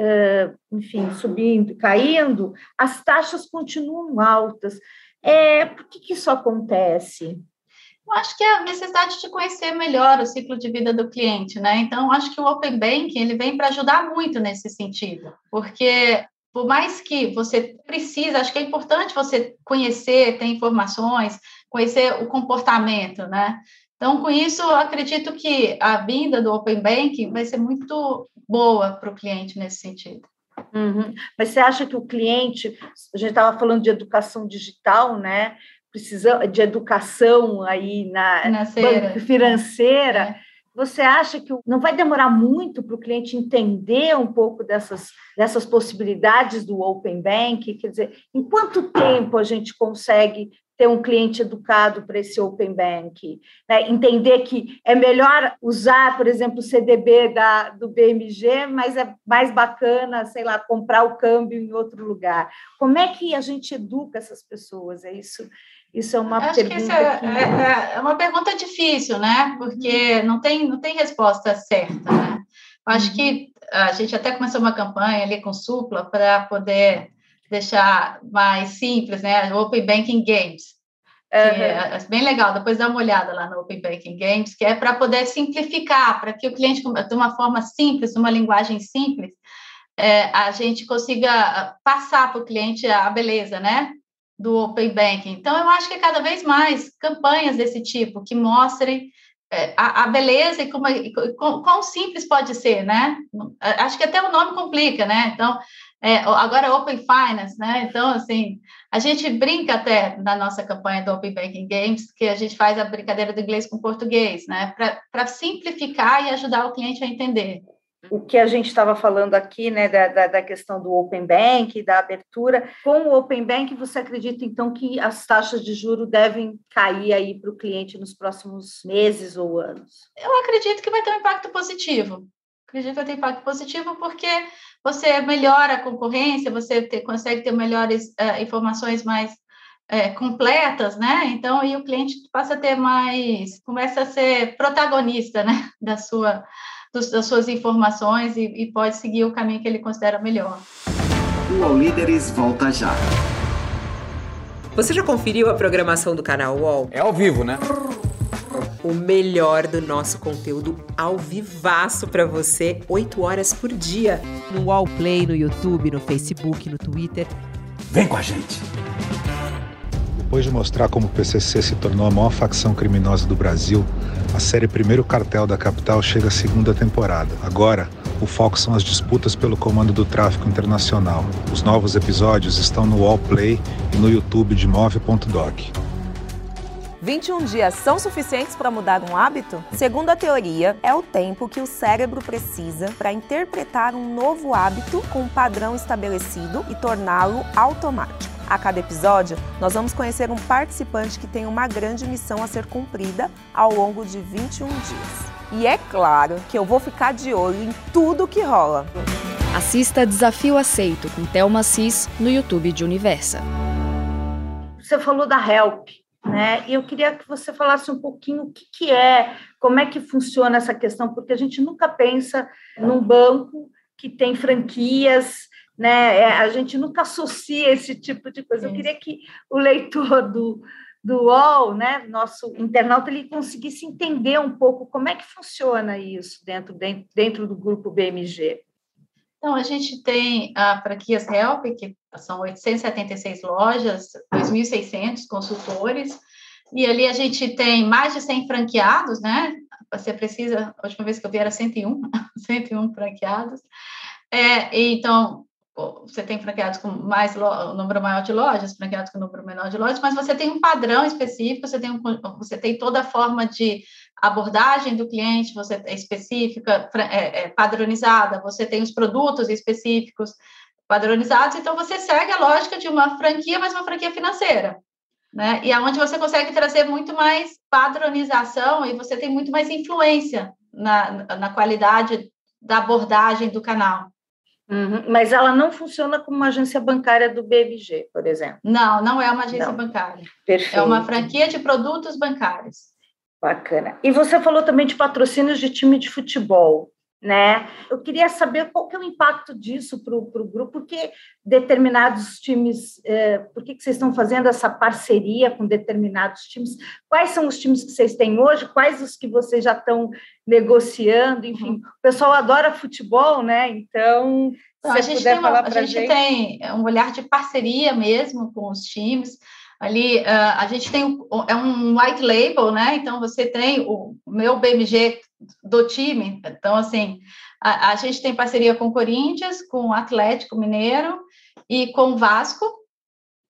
[0.72, 4.79] enfim, subindo, caindo, as taxas continuam altas.
[5.22, 7.38] É, por que, que isso acontece?
[8.07, 11.59] Eu acho que é a necessidade de conhecer melhor o ciclo de vida do cliente,
[11.59, 11.79] né?
[11.79, 16.66] Então, acho que o Open Banking ele vem para ajudar muito nesse sentido, porque por
[16.66, 21.38] mais que você precisa, acho que é importante você conhecer, ter informações,
[21.69, 23.61] conhecer o comportamento, né?
[23.97, 29.11] Então, com isso, acredito que a vinda do Open Banking vai ser muito boa para
[29.11, 30.27] o cliente nesse sentido.
[30.75, 31.14] Uhum.
[31.38, 32.79] Mas você acha que o cliente,
[33.14, 35.57] a gente estava falando de educação digital, né?
[35.97, 39.19] Precisa de educação aí na financeira.
[39.19, 40.19] financeira.
[40.19, 40.37] É.
[40.75, 45.65] Você acha que não vai demorar muito para o cliente entender um pouco dessas, dessas
[45.65, 47.73] possibilidades do Open Bank?
[47.77, 52.75] Quer dizer, em quanto tempo a gente consegue ter um cliente educado para esse Open
[52.75, 53.89] Bank, né?
[53.89, 59.51] entender que é melhor usar, por exemplo, o CDB da, do BMG, mas é mais
[59.51, 62.51] bacana, sei lá, comprar o câmbio em outro lugar.
[62.79, 65.05] Como é que a gente educa essas pessoas?
[65.05, 65.49] É isso?
[65.92, 67.27] Isso é uma Acho pergunta que, é, que...
[67.27, 69.55] É, é, uma pergunta difícil, né?
[69.59, 70.27] Porque uhum.
[70.27, 72.38] não tem, não tem resposta certa, né?
[72.87, 73.14] Acho uhum.
[73.14, 77.11] que a gente até começou uma campanha ali com Supla para poder
[77.51, 79.53] deixar mais simples, né?
[79.55, 80.77] Open Banking Games.
[81.33, 81.40] Uhum.
[81.40, 84.94] É, bem legal, depois dá uma olhada lá no Open Banking Games, que é para
[84.94, 89.33] poder simplificar, para que o cliente, de uma forma simples, uma linguagem simples,
[89.96, 93.90] é, a gente consiga passar para o cliente a beleza, né?
[94.38, 95.33] Do Open Banking.
[95.33, 99.11] Então, eu acho que cada vez mais campanhas desse tipo que mostrem
[99.51, 103.16] é, a, a, beleza e como, e quão simples pode ser, né?
[103.61, 105.31] Acho que até o nome complica, né?
[105.35, 105.59] Então,
[106.03, 107.87] é, agora é Open Finance, né?
[107.88, 112.35] Então, assim, a gente brinca até na nossa campanha do Open Banking Games, que a
[112.35, 114.75] gente faz a brincadeira do inglês com português, né?
[115.12, 117.62] Para simplificar e ajudar o cliente a entender.
[118.11, 121.83] O que a gente estava falando aqui, né, da, da, da, questão do Open Bank,
[121.83, 122.71] da abertura.
[122.85, 127.39] Com o Open Bank, você acredita, então, que as taxas de juro devem cair aí
[127.41, 130.11] para o cliente nos próximos meses ou anos?
[130.17, 132.27] Eu acredito que vai ter um impacto positivo.
[132.69, 134.29] Acredito que vai ter impacto positivo porque
[134.85, 139.33] você melhora a concorrência, você ter, consegue ter melhores uh, informações mais
[139.89, 141.27] é, completas, né?
[141.27, 146.45] Então, e o cliente passa a ter mais, começa a ser protagonista, né, da sua
[146.97, 150.59] dos, das suas informações e, e pode seguir o caminho que ele considera melhor.
[151.59, 152.95] O All Líderes volta já.
[154.75, 156.89] Você já conferiu a programação do canal UOL?
[156.91, 157.59] É ao vivo, né?
[158.83, 164.21] O melhor do nosso conteúdo ao vivaço para você, 8 horas por dia.
[164.53, 167.27] No UOL Play, no YouTube, no Facebook, no Twitter.
[167.91, 168.61] Vem com a gente!
[170.27, 173.85] Depois de mostrar como o PCC se tornou a maior facção criminosa do Brasil,
[174.35, 177.31] a série Primeiro Cartel da Capital chega à segunda temporada.
[177.45, 177.89] Agora,
[178.21, 181.25] o foco são as disputas pelo comando do tráfico internacional.
[181.53, 183.61] Os novos episódios estão no Wallplay
[183.95, 185.61] e no YouTube de Move.doc.
[187.01, 189.62] 21 dias são suficientes para mudar um hábito?
[189.71, 195.05] Segundo a teoria, é o tempo que o cérebro precisa para interpretar um novo hábito
[195.12, 198.36] com um padrão estabelecido e torná-lo automático.
[198.49, 202.65] A cada episódio, nós vamos conhecer um participante que tem uma grande missão a ser
[202.65, 205.37] cumprida ao longo de 21 dias.
[205.51, 208.87] E é claro que eu vou ficar de olho em tudo que rola.
[209.57, 213.41] Assista Desafio Aceito com Thelma Cis no YouTube de Universa.
[214.81, 215.89] Você falou da Help,
[216.25, 216.63] né?
[216.69, 219.99] E eu queria que você falasse um pouquinho o que, que é, como é que
[219.99, 226.19] funciona essa questão, porque a gente nunca pensa num banco que tem franquias né?
[226.19, 228.67] É, a gente nunca associa esse tipo de coisa.
[228.67, 230.61] Eu queria que o leitor do,
[231.03, 236.45] do UOL, né, nosso internauta, ele conseguisse entender um pouco como é que funciona isso
[236.45, 238.61] dentro, dentro, dentro do grupo BMG.
[239.39, 246.19] Então, a gente tem a franquias Help, que são 876 lojas, 2.600 consultores,
[246.73, 249.55] e ali a gente tem mais de 100 franqueados, né?
[249.93, 252.01] Você precisa, a última vez que eu vi era 101,
[252.39, 253.61] 101 franqueados.
[254.33, 255.46] É, então,
[255.77, 259.69] você tem franqueados com mais um número maior de lojas, franqueados com um número menor
[259.69, 262.01] de lojas, mas você tem um padrão específico, você tem, um,
[262.39, 263.83] você tem toda a forma de
[264.17, 270.33] abordagem do cliente, você é específica, é, é, padronizada, você tem os produtos específicos
[270.89, 274.79] padronizados, então você segue a lógica de uma franquia, mas uma franquia financeira,
[275.31, 275.61] né?
[275.62, 281.37] E aonde você consegue trazer muito mais padronização e você tem muito mais influência na,
[281.37, 282.31] na qualidade
[282.62, 284.11] da abordagem do canal.
[284.68, 288.59] Uhum, mas ela não funciona como uma agência bancária do BMG, por exemplo.
[288.64, 289.76] Não, não é uma agência não.
[289.76, 290.24] bancária.
[290.44, 290.76] Perfeito.
[290.76, 292.94] É uma franquia de produtos bancários.
[293.40, 293.98] Bacana.
[294.02, 297.68] E você falou também de patrocínios de time de futebol né?
[297.90, 301.11] Eu queria saber qual que é o impacto disso para o grupo, porque
[301.44, 306.76] determinados times, é, por que, que vocês estão fazendo essa parceria com determinados times?
[307.09, 308.68] Quais são os times que vocês têm hoje?
[308.68, 310.11] Quais os que vocês já estão
[310.46, 311.46] negociando?
[311.46, 311.76] Enfim, uhum.
[311.76, 313.70] o pessoal adora futebol, né?
[313.70, 318.52] Então, então a gente, tem, uma, a gente, gente tem um olhar de parceria mesmo
[318.52, 319.38] com os times.
[319.79, 322.96] Ali, uh, a gente tem é um white label, né?
[322.96, 325.20] Então, você tem o meu BMG
[325.62, 326.40] do time.
[326.44, 327.20] Então, assim,
[327.62, 331.18] a, a gente tem parceria com o Corinthians, com Atlético Mineiro
[331.68, 332.64] e com Vasco.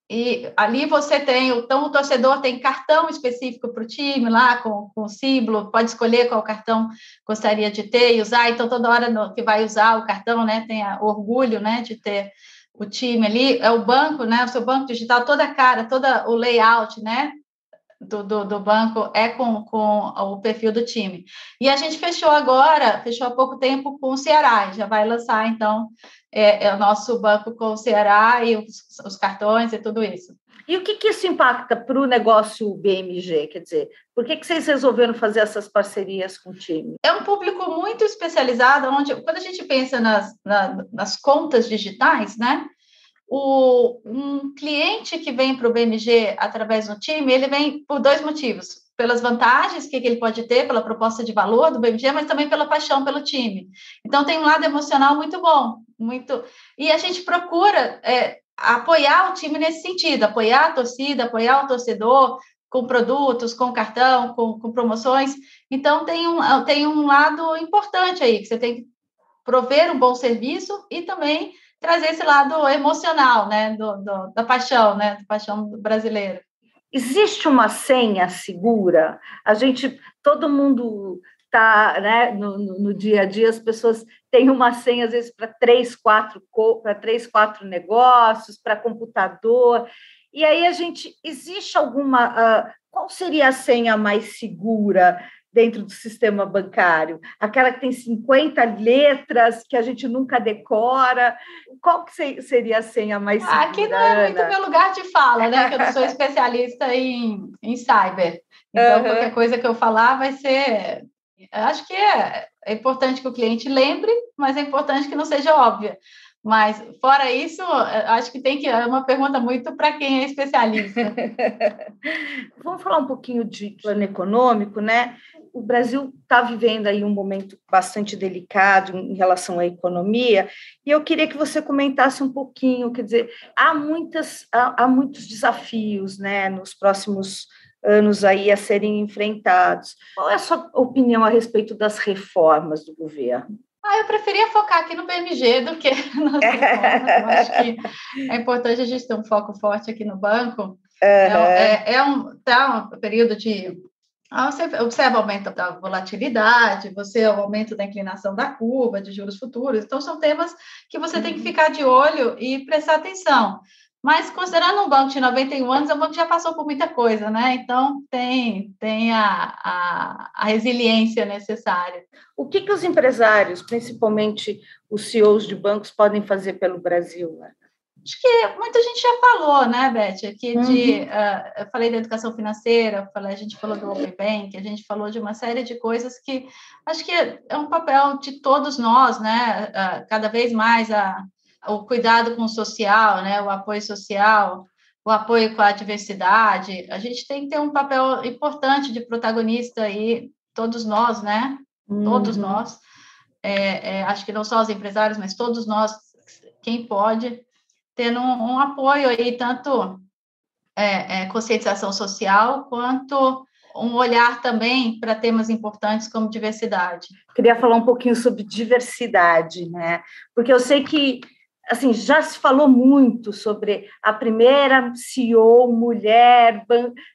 [0.08, 4.88] E ali você tem, então o torcedor tem cartão específico para o time lá, com,
[4.94, 6.88] com símbolo, pode escolher qual cartão
[7.26, 10.64] gostaria de ter e usar, então toda hora no, que vai usar o cartão, né,
[10.68, 12.30] tem a, orgulho, né, de ter
[12.72, 16.06] o time ali, é o banco, né, o seu banco digital, toda a cara, todo
[16.28, 17.32] o layout, né,
[18.00, 21.24] do, do, do, banco é com, com o perfil do time.
[21.60, 25.48] E a gente fechou agora, fechou há pouco tempo com o Ceará, já vai lançar,
[25.48, 25.88] então,
[26.32, 30.34] é, é o nosso banco com o Ceará e os, os cartões e tudo isso.
[30.68, 33.46] E o que, que isso impacta para o negócio BMG?
[33.46, 36.96] Quer dizer, por que, que vocês resolveram fazer essas parcerias com o time?
[37.04, 42.36] É um público muito especializado, onde, quando a gente pensa nas, na, nas contas digitais,
[42.36, 42.66] né?
[43.28, 48.20] O, um cliente que vem para o BMG através do time, ele vem por dois
[48.20, 48.86] motivos.
[48.96, 52.66] Pelas vantagens que ele pode ter, pela proposta de valor do BMG, mas também pela
[52.66, 53.68] paixão pelo time.
[54.04, 55.78] Então, tem um lado emocional muito bom.
[55.98, 56.42] muito
[56.78, 61.68] E a gente procura é, apoiar o time nesse sentido, apoiar a torcida, apoiar o
[61.68, 62.38] torcedor,
[62.70, 65.34] com produtos, com cartão, com, com, promoções.
[65.70, 68.86] Então, tem um, tem um lado importante aí, que você tem que
[69.44, 74.96] prover um bom serviço e também trazer esse lado emocional, né, do, do, da paixão,
[74.96, 76.42] né, da paixão brasileira.
[76.92, 79.20] Existe uma senha segura?
[79.44, 84.72] A gente, todo mundo tá, né, no, no, dia a dia as pessoas tem uma
[84.72, 86.42] senha, às vezes, para três, quatro,
[86.82, 89.88] para três, quatro negócios, para computador.
[90.32, 92.28] E aí a gente, existe alguma.
[92.28, 95.18] Uh, qual seria a senha mais segura
[95.56, 97.18] dentro do sistema bancário?
[97.40, 101.34] Aquela que tem 50 letras que a gente nunca decora.
[101.80, 103.62] Qual que seria a senha mais segura?
[103.62, 105.68] Aqui não é muito meu lugar de fala, né?
[105.70, 108.42] Que eu não sou especialista em, em cyber.
[108.70, 109.04] Então, uhum.
[109.04, 111.06] qualquer coisa que eu falar vai ser.
[111.50, 115.54] Acho que é, é importante que o cliente lembre, mas é importante que não seja
[115.54, 115.96] óbvia.
[116.46, 118.68] Mas, fora isso, acho que tem que.
[118.68, 121.12] É uma pergunta muito para quem é especialista.
[122.62, 125.16] Vamos falar um pouquinho de plano econômico, né?
[125.56, 130.50] O Brasil está vivendo aí um momento bastante delicado em relação à economia,
[130.84, 135.26] e eu queria que você comentasse um pouquinho, quer dizer, há, muitas, há, há muitos
[135.26, 137.46] desafios né, nos próximos
[137.82, 139.96] anos aí a serem enfrentados.
[140.14, 143.58] Qual é a sua opinião a respeito das reformas do governo?
[143.82, 145.88] Ah, eu preferia focar aqui no BMG do que
[146.20, 147.18] nas reformas.
[147.22, 147.76] Eu acho que
[148.30, 150.62] é importante a gente ter um foco forte aqui no banco.
[150.62, 150.78] Uhum.
[151.02, 153.78] É, é, um, tá um período de
[154.30, 159.38] você observa o aumento da volatilidade, você o aumento da inclinação da curva de juros
[159.38, 159.84] futuros.
[159.84, 160.54] Então, são temas
[160.90, 161.46] que você tem que uhum.
[161.46, 163.60] ficar de olho e prestar atenção.
[164.02, 166.86] Mas, considerando um banco de 91 anos, é um banco que já passou por muita
[166.86, 167.54] coisa, né?
[167.54, 172.04] Então, tem, tem a, a, a resiliência necessária.
[172.36, 177.36] O que, que os empresários, principalmente os CEOs de bancos, podem fazer pelo Brasil?
[177.40, 177.50] Né?
[178.06, 180.28] Acho que muita gente já falou, né, Beth?
[180.28, 181.06] Aqui de, uhum.
[181.06, 184.84] uh, eu falei da educação financeira, falei, a gente falou do Open Bank, a gente
[184.84, 186.46] falou de uma série de coisas que
[186.86, 189.72] acho que é um papel de todos nós, né?
[189.72, 191.20] Uh, cada vez mais a,
[191.66, 194.64] o cuidado com o social, né, o apoio social,
[195.04, 196.86] o apoio com a diversidade.
[196.90, 201.58] A gente tem que ter um papel importante de protagonista aí, todos nós, né?
[201.88, 202.04] Uhum.
[202.04, 202.78] Todos nós.
[203.42, 205.92] É, é, acho que não só os empresários, mas todos nós,
[206.62, 207.45] quem pode,
[207.96, 209.98] tendo um, um apoio aí, tanto
[210.76, 217.08] é, é conscientização social, quanto um olhar também para temas importantes como diversidade.
[217.34, 220.02] Queria falar um pouquinho sobre diversidade, né?
[220.34, 221.20] Porque eu sei que
[221.68, 226.64] assim, já se falou muito sobre a primeira CEO mulher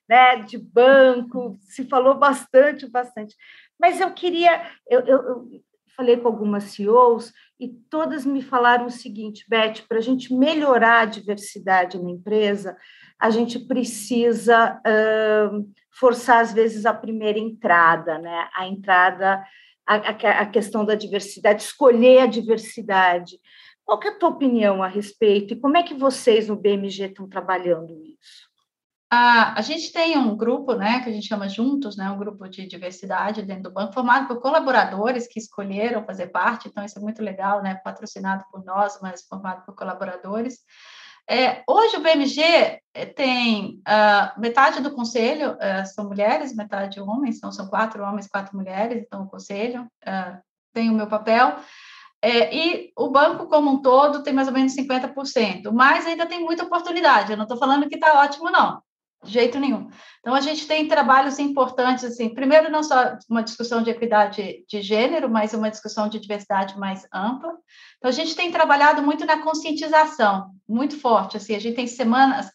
[0.09, 3.35] né, de banco, se falou bastante, bastante.
[3.79, 5.61] Mas eu queria, eu, eu, eu
[5.95, 11.01] falei com algumas CEOs e todas me falaram o seguinte, Beth, para a gente melhorar
[11.01, 12.75] a diversidade na empresa,
[13.19, 18.49] a gente precisa uh, forçar, às vezes, a primeira entrada, né?
[18.55, 19.43] A entrada,
[19.85, 23.37] a, a questão da diversidade, escolher a diversidade.
[23.85, 27.29] Qual é a tua opinião a respeito e como é que vocês no BMG estão
[27.29, 28.50] trabalhando isso?
[29.13, 32.47] A, a gente tem um grupo, né, que a gente chama Juntos, né, um grupo
[32.47, 37.01] de diversidade dentro do banco, formado por colaboradores que escolheram fazer parte, então isso é
[37.01, 40.59] muito legal, né, patrocinado por nós, mas formado por colaboradores.
[41.29, 42.41] É, hoje o BMG
[42.93, 48.29] é, tem uh, metade do conselho uh, são mulheres, metade homens, então são quatro homens,
[48.29, 50.41] quatro mulheres, então o conselho uh,
[50.73, 51.57] tem o meu papel.
[52.21, 56.39] É, e o banco como um todo tem mais ou menos 50%, mas ainda tem
[56.39, 57.31] muita oportunidade.
[57.31, 58.79] Eu não estou falando que está ótimo, não,
[59.23, 59.89] de jeito nenhum.
[60.19, 64.81] Então, a gente tem trabalhos importantes, assim, primeiro, não só uma discussão de equidade de
[64.81, 67.53] gênero, mas uma discussão de diversidade mais ampla.
[67.97, 72.51] Então, a gente tem trabalhado muito na conscientização, muito forte, assim, a gente tem semanas,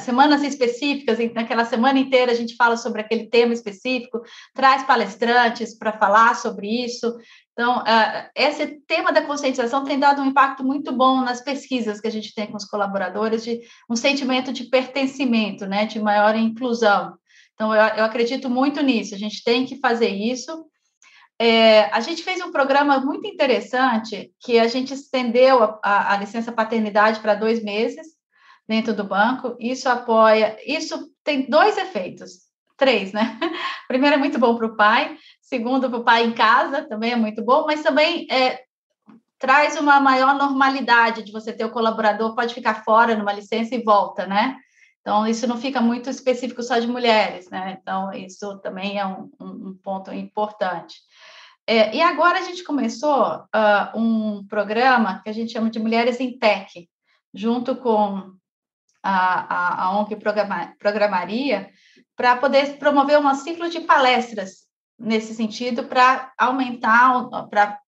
[0.00, 4.20] semanas específicas, naquela semana inteira a gente fala sobre aquele tema específico,
[4.54, 7.16] traz palestrantes para falar sobre isso.
[7.54, 12.08] Então, uh, esse tema da conscientização tem dado um impacto muito bom nas pesquisas que
[12.08, 17.16] a gente tem com os colaboradores, de um sentimento de pertencimento, né, de maior inclusão.
[17.54, 20.66] Então, eu, eu acredito muito nisso, a gente tem que fazer isso.
[21.38, 26.16] É, a gente fez um programa muito interessante que a gente estendeu a, a, a
[26.16, 28.06] licença paternidade para dois meses
[28.68, 29.56] dentro do banco.
[29.60, 32.32] Isso apoia, isso tem dois efeitos,
[32.76, 33.38] três, né?
[33.86, 37.16] Primeiro, é muito bom para o pai, segundo, para o pai em casa, também é
[37.16, 38.64] muito bom, mas também é,
[39.38, 43.82] traz uma maior normalidade de você ter o colaborador, pode ficar fora numa licença e
[43.82, 44.56] volta, né?
[45.00, 47.76] Então, isso não fica muito específico só de mulheres, né?
[47.80, 50.96] Então, isso também é um, um, ponto importante.
[51.66, 56.20] É, e agora a gente começou uh, um programa que a gente chama de Mulheres
[56.20, 56.88] em Tech,
[57.34, 58.32] junto com
[59.02, 61.70] a, a, a ONG Programa, Programaria,
[62.16, 64.63] para poder promover um ciclo de palestras
[64.98, 67.78] nesse sentido para aumentar, para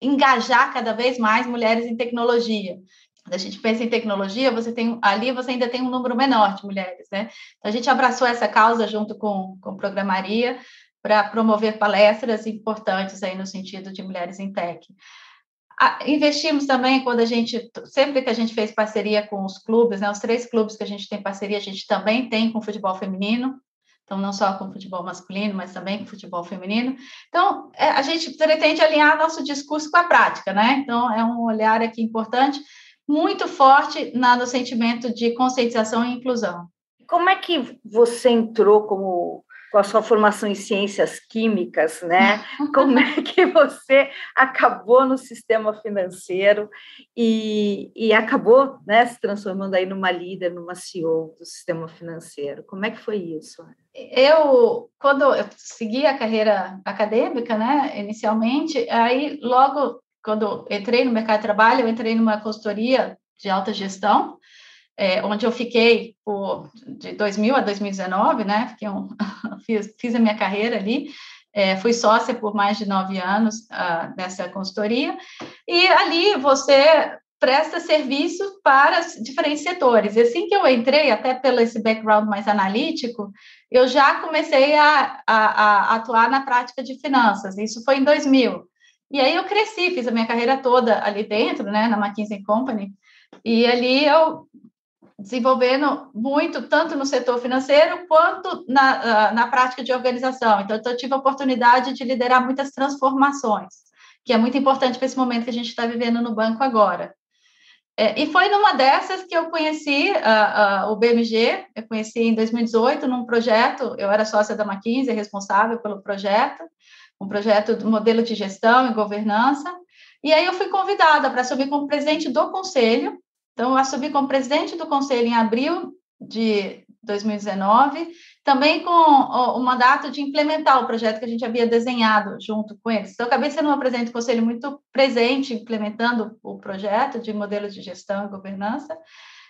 [0.00, 2.78] engajar cada vez mais mulheres em tecnologia.
[3.24, 6.56] Quando a gente pensa em tecnologia, você tem ali você ainda tem um número menor
[6.56, 7.30] de mulheres, né?
[7.58, 10.58] Então a gente abraçou essa causa junto com, com programaria
[11.00, 14.86] para promover palestras importantes aí no sentido de mulheres em tech.
[16.06, 20.10] investimos também quando a gente, sempre que a gente fez parceria com os clubes, né,
[20.10, 23.60] os três clubes que a gente tem parceria, a gente também tem com futebol feminino,
[24.12, 26.94] então não só com futebol masculino, mas também com futebol feminino.
[27.28, 30.82] Então, é, a gente pretende alinhar nosso discurso com a prática, né?
[30.82, 32.60] Então, é um olhar aqui importante,
[33.08, 36.66] muito forte na, no sentimento de conscientização e inclusão.
[37.08, 42.44] Como é que você entrou como com a sua formação em ciências químicas, né?
[42.74, 46.68] Como é que você acabou no sistema financeiro
[47.16, 52.62] e, e acabou né, se transformando aí numa líder, numa CEO do sistema financeiro?
[52.64, 53.64] Como é que foi isso?
[53.94, 61.38] Eu, quando eu segui a carreira acadêmica, né, inicialmente, aí logo quando entrei no mercado
[61.38, 64.38] de trabalho, eu entrei numa consultoria de alta gestão,
[64.96, 68.68] é, onde eu fiquei por, de 2000 a 2019, né?
[68.68, 69.08] Fiquei um,
[69.64, 71.10] fiz, fiz a minha carreira ali,
[71.52, 75.16] é, fui sócia por mais de nove anos uh, nessa consultoria,
[75.68, 80.14] e ali você presta serviço para diferentes setores.
[80.14, 83.32] E assim que eu entrei, até pelo esse background mais analítico,
[83.68, 87.58] eu já comecei a, a, a atuar na prática de finanças.
[87.58, 88.62] Isso foi em 2000.
[89.10, 92.92] E aí eu cresci, fiz a minha carreira toda ali dentro, né, na McKinsey Company,
[93.44, 94.46] e ali eu
[95.22, 100.60] desenvolvendo muito, tanto no setor financeiro quanto na, ah, na prática de organização.
[100.60, 103.68] Então, eu tive a oportunidade de liderar muitas transformações,
[104.24, 107.14] que é muito importante para esse momento que a gente está vivendo no banco agora.
[107.96, 112.34] É, e foi numa dessas que eu conheci uh, uh, o BMG, eu conheci em
[112.34, 116.64] 2018 num projeto, eu era sócia da McKinsey, responsável pelo projeto,
[117.20, 119.70] um projeto do modelo de gestão e governança,
[120.24, 123.18] e aí eu fui convidada para assumir como presidente do conselho,
[123.52, 128.08] então, eu assumi como presidente do conselho em abril de 2019,
[128.44, 132.78] também com o, o, mandato de implementar o projeto que a gente havia desenhado junto
[132.82, 133.12] com eles.
[133.12, 137.82] Então, acabei sendo uma presidente do conselho muito presente, implementando o projeto de modelos de
[137.82, 138.96] gestão e governança.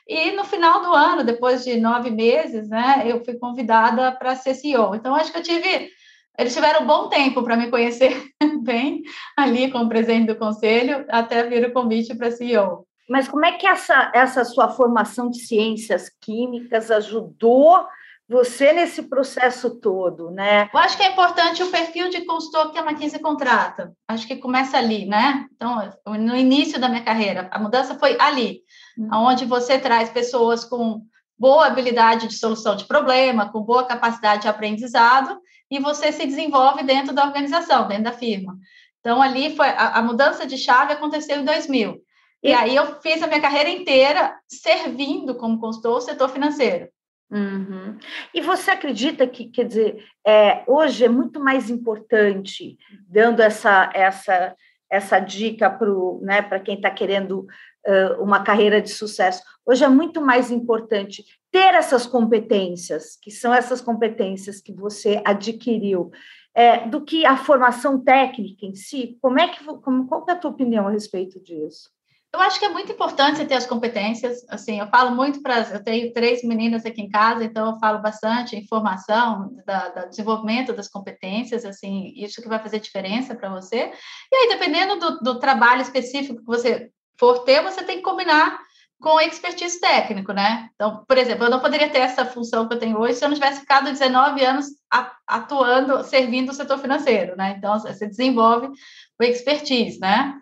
[0.09, 4.55] E no final do ano, depois de nove meses, né, eu fui convidada para ser
[4.55, 4.95] CEO.
[4.95, 5.91] Então, acho que eu tive.
[6.39, 8.31] Eles tiveram um bom tempo para me conhecer
[8.65, 9.03] bem
[9.37, 12.87] ali como presidente do conselho, até vir o convite para CEO.
[13.09, 17.87] Mas como é que essa, essa sua formação de ciências químicas ajudou
[18.29, 20.71] você nesse processo todo, né?
[20.73, 23.93] Eu acho que é importante o perfil de consultor que a McKinsey contrata.
[24.09, 25.47] Acho que começa ali, né?
[25.55, 28.61] Então, no início da minha carreira, a mudança foi ali,
[28.97, 29.27] uhum.
[29.29, 31.03] onde você traz pessoas com
[31.39, 35.39] boa habilidade de solução de problema, com boa capacidade de aprendizado,
[35.71, 38.57] e você se desenvolve dentro da organização, dentro da firma.
[39.01, 42.01] Então, ali foi a, a mudança de chave aconteceu em 2000.
[42.43, 46.89] E aí eu fiz a minha carreira inteira servindo como consultor o setor financeiro.
[47.31, 47.97] Uhum.
[48.35, 52.77] E você acredita que, quer dizer, é, hoje é muito mais importante,
[53.09, 54.55] dando essa, essa,
[54.91, 55.89] essa dica para
[56.21, 57.47] né, quem está querendo
[57.87, 63.55] uh, uma carreira de sucesso, hoje é muito mais importante ter essas competências, que são
[63.55, 66.11] essas competências que você adquiriu,
[66.55, 69.17] é, do que a formação técnica em si?
[69.23, 71.91] Como é que, como, qual é a tua opinião a respeito disso?
[72.35, 74.43] Eu acho que é muito importante você ter as competências.
[74.49, 75.61] Assim, eu falo muito para.
[75.71, 80.73] Eu tenho três meninas aqui em casa, então eu falo bastante informação, da, da desenvolvimento
[80.73, 83.93] das competências, assim, isso que vai fazer diferença para você.
[84.33, 88.59] E aí, dependendo do, do trabalho específico que você for ter, você tem que combinar
[88.99, 90.71] com expertise técnico, né?
[90.75, 93.29] Então, por exemplo, eu não poderia ter essa função que eu tenho hoje se eu
[93.29, 94.67] não tivesse ficado 19 anos
[95.27, 97.57] atuando, servindo o setor financeiro, né?
[97.59, 98.69] Então, você desenvolve
[99.21, 100.35] o expertise, né?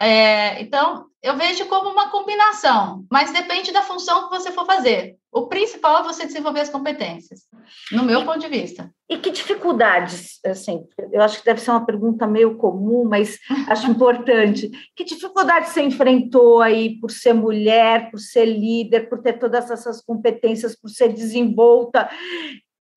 [0.00, 5.16] É, então, eu vejo como uma combinação, mas depende da função que você for fazer.
[5.32, 7.40] O principal é você desenvolver as competências,
[7.90, 8.88] no meu ponto de vista.
[9.10, 13.90] E que dificuldades, assim, eu acho que deve ser uma pergunta meio comum, mas acho
[13.90, 14.70] importante.
[14.94, 20.00] Que dificuldades você enfrentou aí por ser mulher, por ser líder, por ter todas essas
[20.00, 22.08] competências, por ser desenvolta?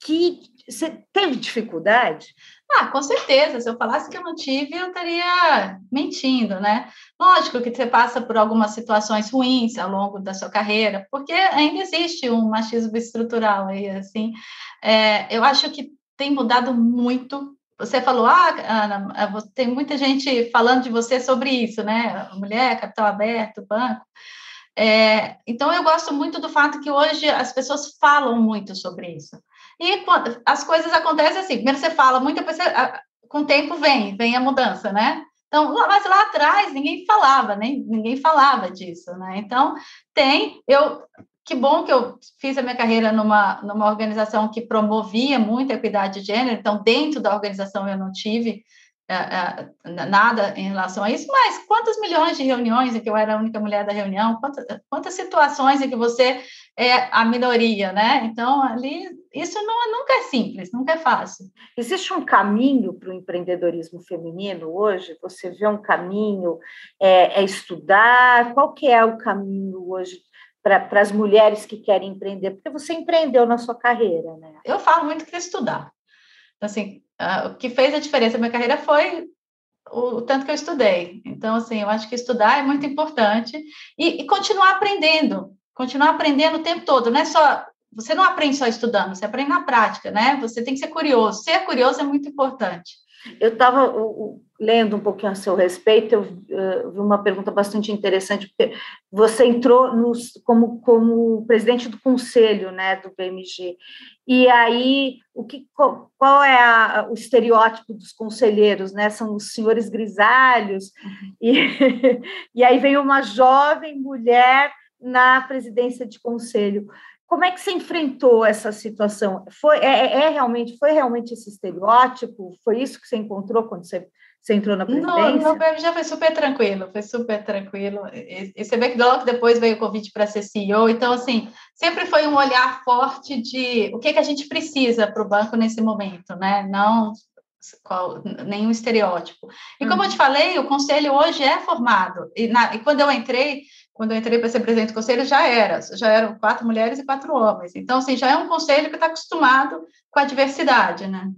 [0.02, 2.28] Que você teve dificuldade?
[2.72, 3.60] Ah, com certeza.
[3.60, 6.90] Se eu falasse que eu não tive, eu estaria mentindo, né?
[7.20, 11.82] Lógico que você passa por algumas situações ruins ao longo da sua carreira, porque ainda
[11.82, 14.34] existe um machismo estrutural aí, assim.
[14.84, 17.56] É, eu acho que tem mudado muito.
[17.80, 22.30] Você falou, ah, Ana, é, tem muita gente falando de você sobre isso, né?
[22.34, 24.06] Mulher, capital aberto, banco.
[24.78, 29.38] É, então, eu gosto muito do fato que hoje as pessoas falam muito sobre isso.
[29.80, 30.04] E
[30.46, 32.64] as coisas acontecem assim, primeiro você fala depois você,
[33.30, 35.24] com o tempo vem, vem a mudança, né?
[35.48, 39.38] Então, mas lá atrás ninguém falava, nem ninguém falava disso, né?
[39.38, 39.76] Então,
[40.14, 41.02] tem, eu
[41.46, 45.76] que bom que eu fiz a minha carreira numa, numa organização que promovia muito a
[45.76, 48.64] equidade de gênero, então, dentro da organização eu não tive
[50.08, 53.40] nada em relação a isso, mas quantas milhões de reuniões em que eu era a
[53.40, 56.40] única mulher da reunião, quantas, quantas situações em que você
[56.78, 58.22] é a minoria, né?
[58.26, 61.48] Então, ali, isso não, nunca é simples, nunca é fácil.
[61.76, 65.18] Existe um caminho para o empreendedorismo feminino hoje?
[65.24, 66.60] Você vê um caminho,
[67.02, 68.54] é, é estudar?
[68.54, 70.20] Qual que é o caminho hoje
[70.62, 72.52] para as mulheres que querem empreender?
[72.52, 74.54] Porque você empreendeu na sua carreira, né?
[74.64, 75.92] Eu falo muito que é estudar.
[76.60, 77.02] Então, assim,
[77.46, 79.30] o que fez a diferença na minha carreira foi
[79.90, 81.22] o, o, tanto que eu estudei.
[81.26, 83.58] Então, assim, eu acho que estudar é muito importante
[83.98, 87.66] e, e, continuar aprendendo, continuar aprendendo o tempo todo, não é só.
[87.94, 90.38] Você não aprende só estudando, você aprende na prática, né?
[90.42, 91.42] Você tem que ser curioso.
[91.44, 92.92] Ser curioso é muito importante.
[93.40, 93.94] Eu estava
[94.60, 98.76] lendo um pouquinho a seu respeito, eu uh, vi uma pergunta bastante interessante, porque
[99.10, 103.78] você entrou nos, como, como presidente do conselho né, do BMG,
[104.28, 108.92] e aí o que, qual, qual é a, o estereótipo dos conselheiros?
[108.92, 109.10] Né?
[109.10, 111.36] São os senhores grisalhos, uhum.
[111.42, 112.22] e,
[112.54, 116.86] e aí veio uma jovem mulher na presidência de conselho.
[117.30, 119.46] Como é que você enfrentou essa situação?
[119.62, 122.58] Foi, é, é, é realmente, foi realmente esse estereótipo?
[122.64, 124.08] Foi isso que você encontrou quando você,
[124.42, 125.38] você entrou na presidência?
[125.38, 128.02] Não, não, já foi super tranquilo, foi super tranquilo.
[128.12, 131.48] E, e você vê que logo depois veio o convite para ser CEO, então, assim,
[131.76, 135.56] sempre foi um olhar forte de o que, que a gente precisa para o banco
[135.56, 136.68] nesse momento, né?
[136.68, 137.14] Não
[137.84, 139.48] qual, nenhum estereótipo.
[139.80, 140.06] E como uhum.
[140.06, 142.32] eu te falei, o conselho hoje é formado.
[142.36, 143.64] E, na, e quando eu entrei,
[144.00, 147.06] quando eu entrei para ser presidente do conselho, já era, já eram quatro mulheres e
[147.06, 147.76] quatro homens.
[147.76, 151.30] Então, assim, já é um conselho que está acostumado com a diversidade, né?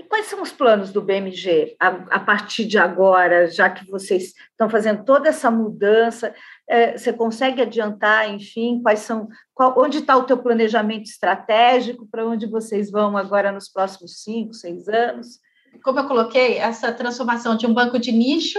[0.00, 4.32] E quais são os planos do BMG a, a partir de agora, já que vocês
[4.50, 6.34] estão fazendo toda essa mudança?
[6.66, 12.26] É, você consegue adiantar, enfim, quais são, qual, onde está o teu planejamento estratégico, para
[12.26, 15.40] onde vocês vão agora nos próximos cinco, seis anos?
[15.84, 18.58] Como eu coloquei, essa transformação de um banco de nicho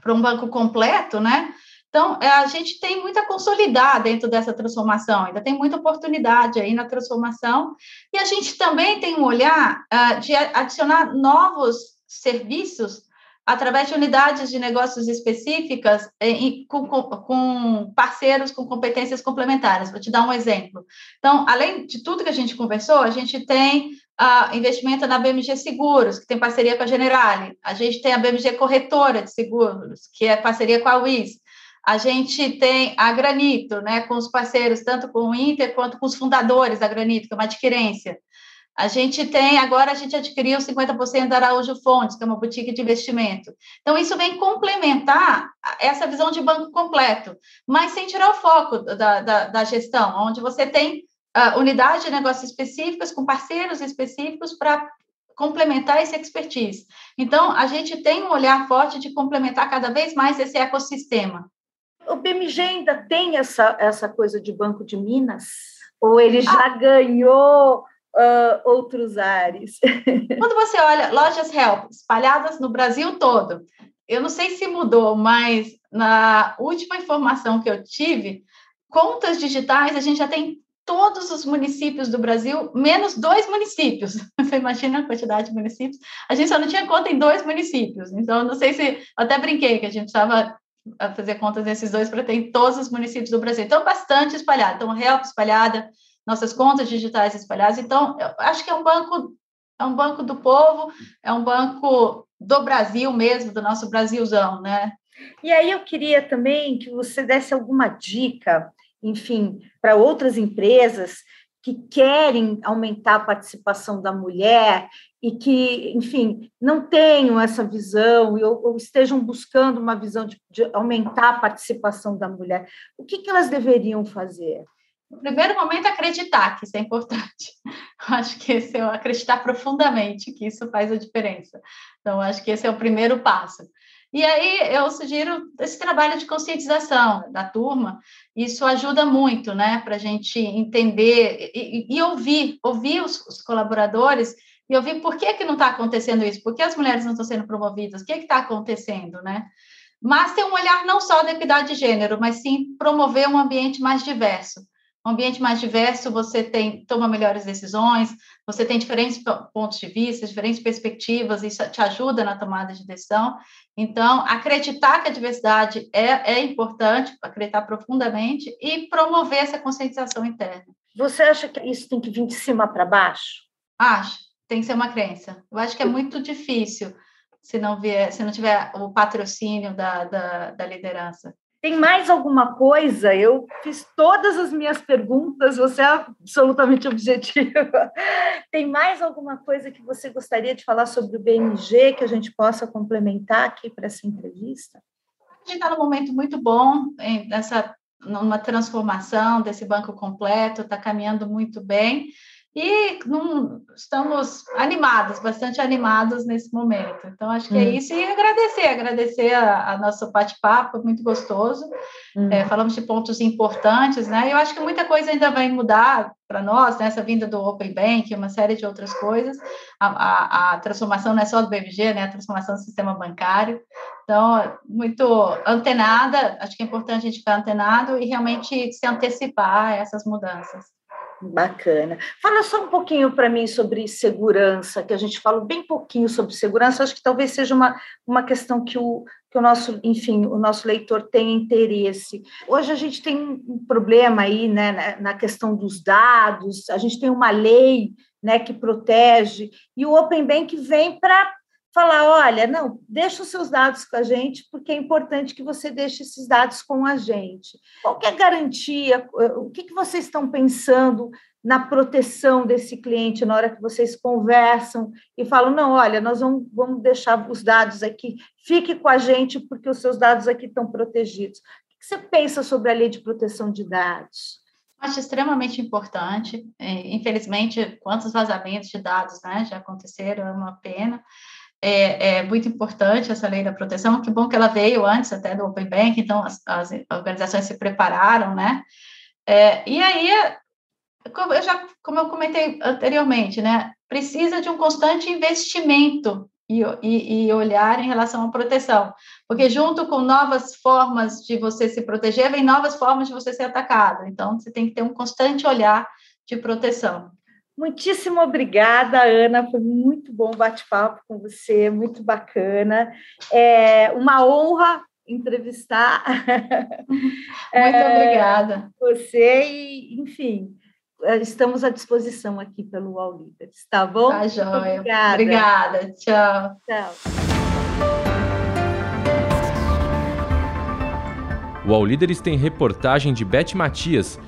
[0.00, 1.52] para um banco completo, né?
[1.94, 6.58] Então, é, a gente tem muito a consolidar dentro dessa transformação, ainda tem muita oportunidade
[6.58, 7.76] aí na transformação,
[8.12, 13.04] e a gente também tem um olhar uh, de adicionar novos serviços
[13.46, 19.92] através de unidades de negócios específicas eh, e com, com, parceiros com competências complementares.
[19.92, 20.84] Vou te dar um exemplo.
[21.18, 25.56] Então, além de tudo que a gente conversou, a gente tem uh, investimento na BMG
[25.56, 27.56] Seguros, que tem parceria com a Generali.
[27.62, 31.43] A gente tem a BMG Corretora de Seguros, que é parceria com a WIS.
[31.86, 36.06] A gente tem a Granito, né, com os parceiros, tanto com o Inter quanto com
[36.06, 38.18] os fundadores da Granito, que é uma adquirência.
[38.76, 42.72] A gente tem, agora a gente adquiriu 50% da Araújo Fontes, que é uma boutique
[42.72, 43.52] de investimento.
[43.80, 49.20] Então, isso vem complementar essa visão de banco completo, mas sem tirar o foco da,
[49.20, 51.04] da, da gestão, onde você tem
[51.36, 54.88] uh, unidades de negócios específicas, com parceiros específicos para
[55.36, 56.86] complementar esse expertise.
[57.16, 61.48] Então, a gente tem um olhar forte de complementar cada vez mais esse ecossistema.
[62.08, 65.44] O BMG ainda tem essa, essa coisa de Banco de Minas?
[66.00, 66.76] Ou ele já ah.
[66.76, 69.78] ganhou uh, outros ares?
[70.38, 73.64] Quando você olha lojas Help espalhadas no Brasil todo,
[74.06, 78.44] eu não sei se mudou, mas na última informação que eu tive,
[78.90, 84.16] contas digitais a gente já tem todos os municípios do Brasil, menos dois municípios.
[84.38, 85.98] Você imagina a quantidade de municípios?
[86.28, 88.12] A gente só não tinha conta em dois municípios.
[88.12, 88.98] Então, não sei se.
[89.16, 90.54] Até brinquei que a gente precisava
[90.98, 93.64] a fazer contas desses dois para ter em todos os municípios do Brasil.
[93.64, 94.76] Então, bastante espalhado.
[94.76, 95.90] Então, Help espalhada,
[96.26, 97.78] nossas contas digitais espalhadas.
[97.78, 99.34] Então, acho que é um banco,
[99.78, 104.92] é um banco do povo, é um banco do Brasil mesmo, do nosso Brasilzão, né?
[105.42, 108.72] E aí eu queria também que você desse alguma dica,
[109.02, 111.18] enfim, para outras empresas
[111.62, 114.88] que querem aumentar a participação da mulher
[115.24, 120.68] e que, enfim, não tenham essa visão ou, ou estejam buscando uma visão de, de,
[120.74, 122.68] aumentar a participação da mulher,
[122.98, 124.62] o que, que elas deveriam fazer?
[125.10, 127.54] No primeiro momento, acreditar que isso é importante.
[128.06, 131.58] acho que esse é acreditar profundamente que isso faz a diferença.
[132.02, 133.62] Então, acho que esse é o primeiro passo.
[134.12, 137.98] E aí eu sugiro esse trabalho de conscientização da turma,
[138.36, 144.36] isso ajuda muito, né, para a gente entender e, e, ouvir, ouvir os, os, colaboradores
[144.68, 147.24] e ouvir por que, que não está acontecendo isso, por que as mulheres não estão
[147.24, 149.44] sendo promovidas, o que está acontecendo, né?
[150.02, 153.80] Mas ter um olhar não só da equidade de gênero, mas sim promover um ambiente
[153.80, 154.60] mais diverso
[155.06, 158.14] um ambiente mais diverso, você tem toma melhores decisões,
[158.46, 163.36] você tem diferentes pontos de vista, diferentes perspectivas, isso te ajuda na tomada de decisão.
[163.76, 170.64] Então, acreditar que a diversidade é, é importante, acreditar profundamente e promover essa conscientização interna.
[170.96, 173.42] Você acha que isso tem que vir de cima para baixo?
[173.78, 174.16] Acho,
[174.48, 175.42] tem que ser uma crença.
[175.50, 176.94] Eu acho que é muito difícil
[177.42, 181.34] se não vier, se não tiver o patrocínio da, da, da liderança.
[181.60, 183.14] Tem mais alguma coisa?
[183.14, 187.90] Eu fiz todas as minhas perguntas, você é absolutamente objetiva.
[188.52, 192.30] Tem mais alguma coisa que você gostaria de falar sobre o BMG que a gente
[192.32, 194.82] possa complementar aqui para essa entrevista?
[195.46, 196.90] A gente está num momento muito bom
[197.28, 197.74] nessa
[198.06, 202.08] numa transformação desse banco completo, está caminhando muito bem
[202.56, 207.04] e num, estamos animados, bastante animados nesse momento.
[207.06, 207.62] Então, acho que é hum.
[207.62, 207.92] é isso.
[207.92, 211.68] E agradecer, agradecer a, a nosso bate-papo, muito gostoso.
[212.16, 212.28] Hum.
[212.30, 214.32] É, falamos de pontos importantes, né?
[214.32, 217.06] Eu acho que muita coisa ainda vai mudar para nós, nessa né?
[217.06, 219.36] vinda do Open Bank, uma série de outras coisas.
[219.80, 222.04] A, a, a, transformação não é só do BMG, né?
[222.04, 223.60] A transformação do sistema bancário.
[224.04, 225.04] Então, muito
[225.44, 230.04] antenada, acho que é importante a gente ficar antenado e realmente se antecipar a essas
[230.04, 230.73] mudanças.
[231.28, 231.98] Bacana.
[232.20, 236.34] Fala só um pouquinho para mim sobre segurança, que a gente fala bem pouquinho sobre
[236.34, 237.74] segurança, acho que talvez seja uma,
[238.06, 242.22] uma questão que o, que o nosso, enfim, o nosso leitor tem interesse.
[242.46, 247.10] Hoje a gente tem um problema aí, né, na questão dos dados, a gente tem
[247.10, 251.32] uma lei, né, que protege, e o Open Bank vem para
[251.74, 255.72] falar, olha, não, deixa os seus dados com a gente, porque é importante que você
[255.72, 257.58] deixe esses dados com a gente.
[257.82, 259.08] Qual é a garantia?
[259.36, 261.10] O que, que vocês estão pensando
[261.42, 266.46] na proteção desse cliente na hora que vocês conversam e falam, não, olha, nós vamos,
[266.54, 268.16] vamos deixar os dados aqui,
[268.46, 271.40] fique com a gente, porque os seus dados aqui estão protegidos.
[271.40, 271.42] O
[271.80, 274.42] que você pensa sobre a lei de proteção de dados?
[274.78, 276.46] Acho extremamente importante.
[276.58, 281.02] É, infelizmente, quantos vazamentos de dados né, já aconteceram, é uma pena
[281.66, 284.02] é, é, muito importante essa lei da proteção.
[284.02, 287.58] Que bom que ela veio antes até do Open Bank, então as, as organizações se
[287.58, 288.62] prepararam, né?
[289.26, 290.10] É, e aí,
[291.14, 293.72] como eu já, como eu comentei anteriormente, né?
[293.88, 298.92] Precisa de um constante investimento e, e, e, olhar em relação à proteção,
[299.26, 303.44] porque junto com novas formas de você se proteger, vem novas formas de você ser
[303.44, 304.06] atacado.
[304.06, 305.88] Então, você tem que ter um constante olhar
[306.26, 307.10] de proteção.
[307.56, 309.48] Muitíssimo obrigada, Ana.
[309.50, 312.92] Foi muito bom bate-papo com você, muito bacana.
[313.32, 316.02] É uma honra entrevistar.
[316.88, 318.70] Muito é, obrigada.
[318.80, 320.56] Você e, enfim,
[321.20, 324.08] estamos à disposição aqui pelo All Leaders, tá bom?
[324.08, 324.80] Tá joia.
[324.80, 325.12] Obrigada.
[325.12, 325.92] Obrigada.
[325.92, 326.56] Tchau.
[326.66, 326.94] Tchau.
[331.66, 334.18] O All Líderes tem reportagem de Beth Matias,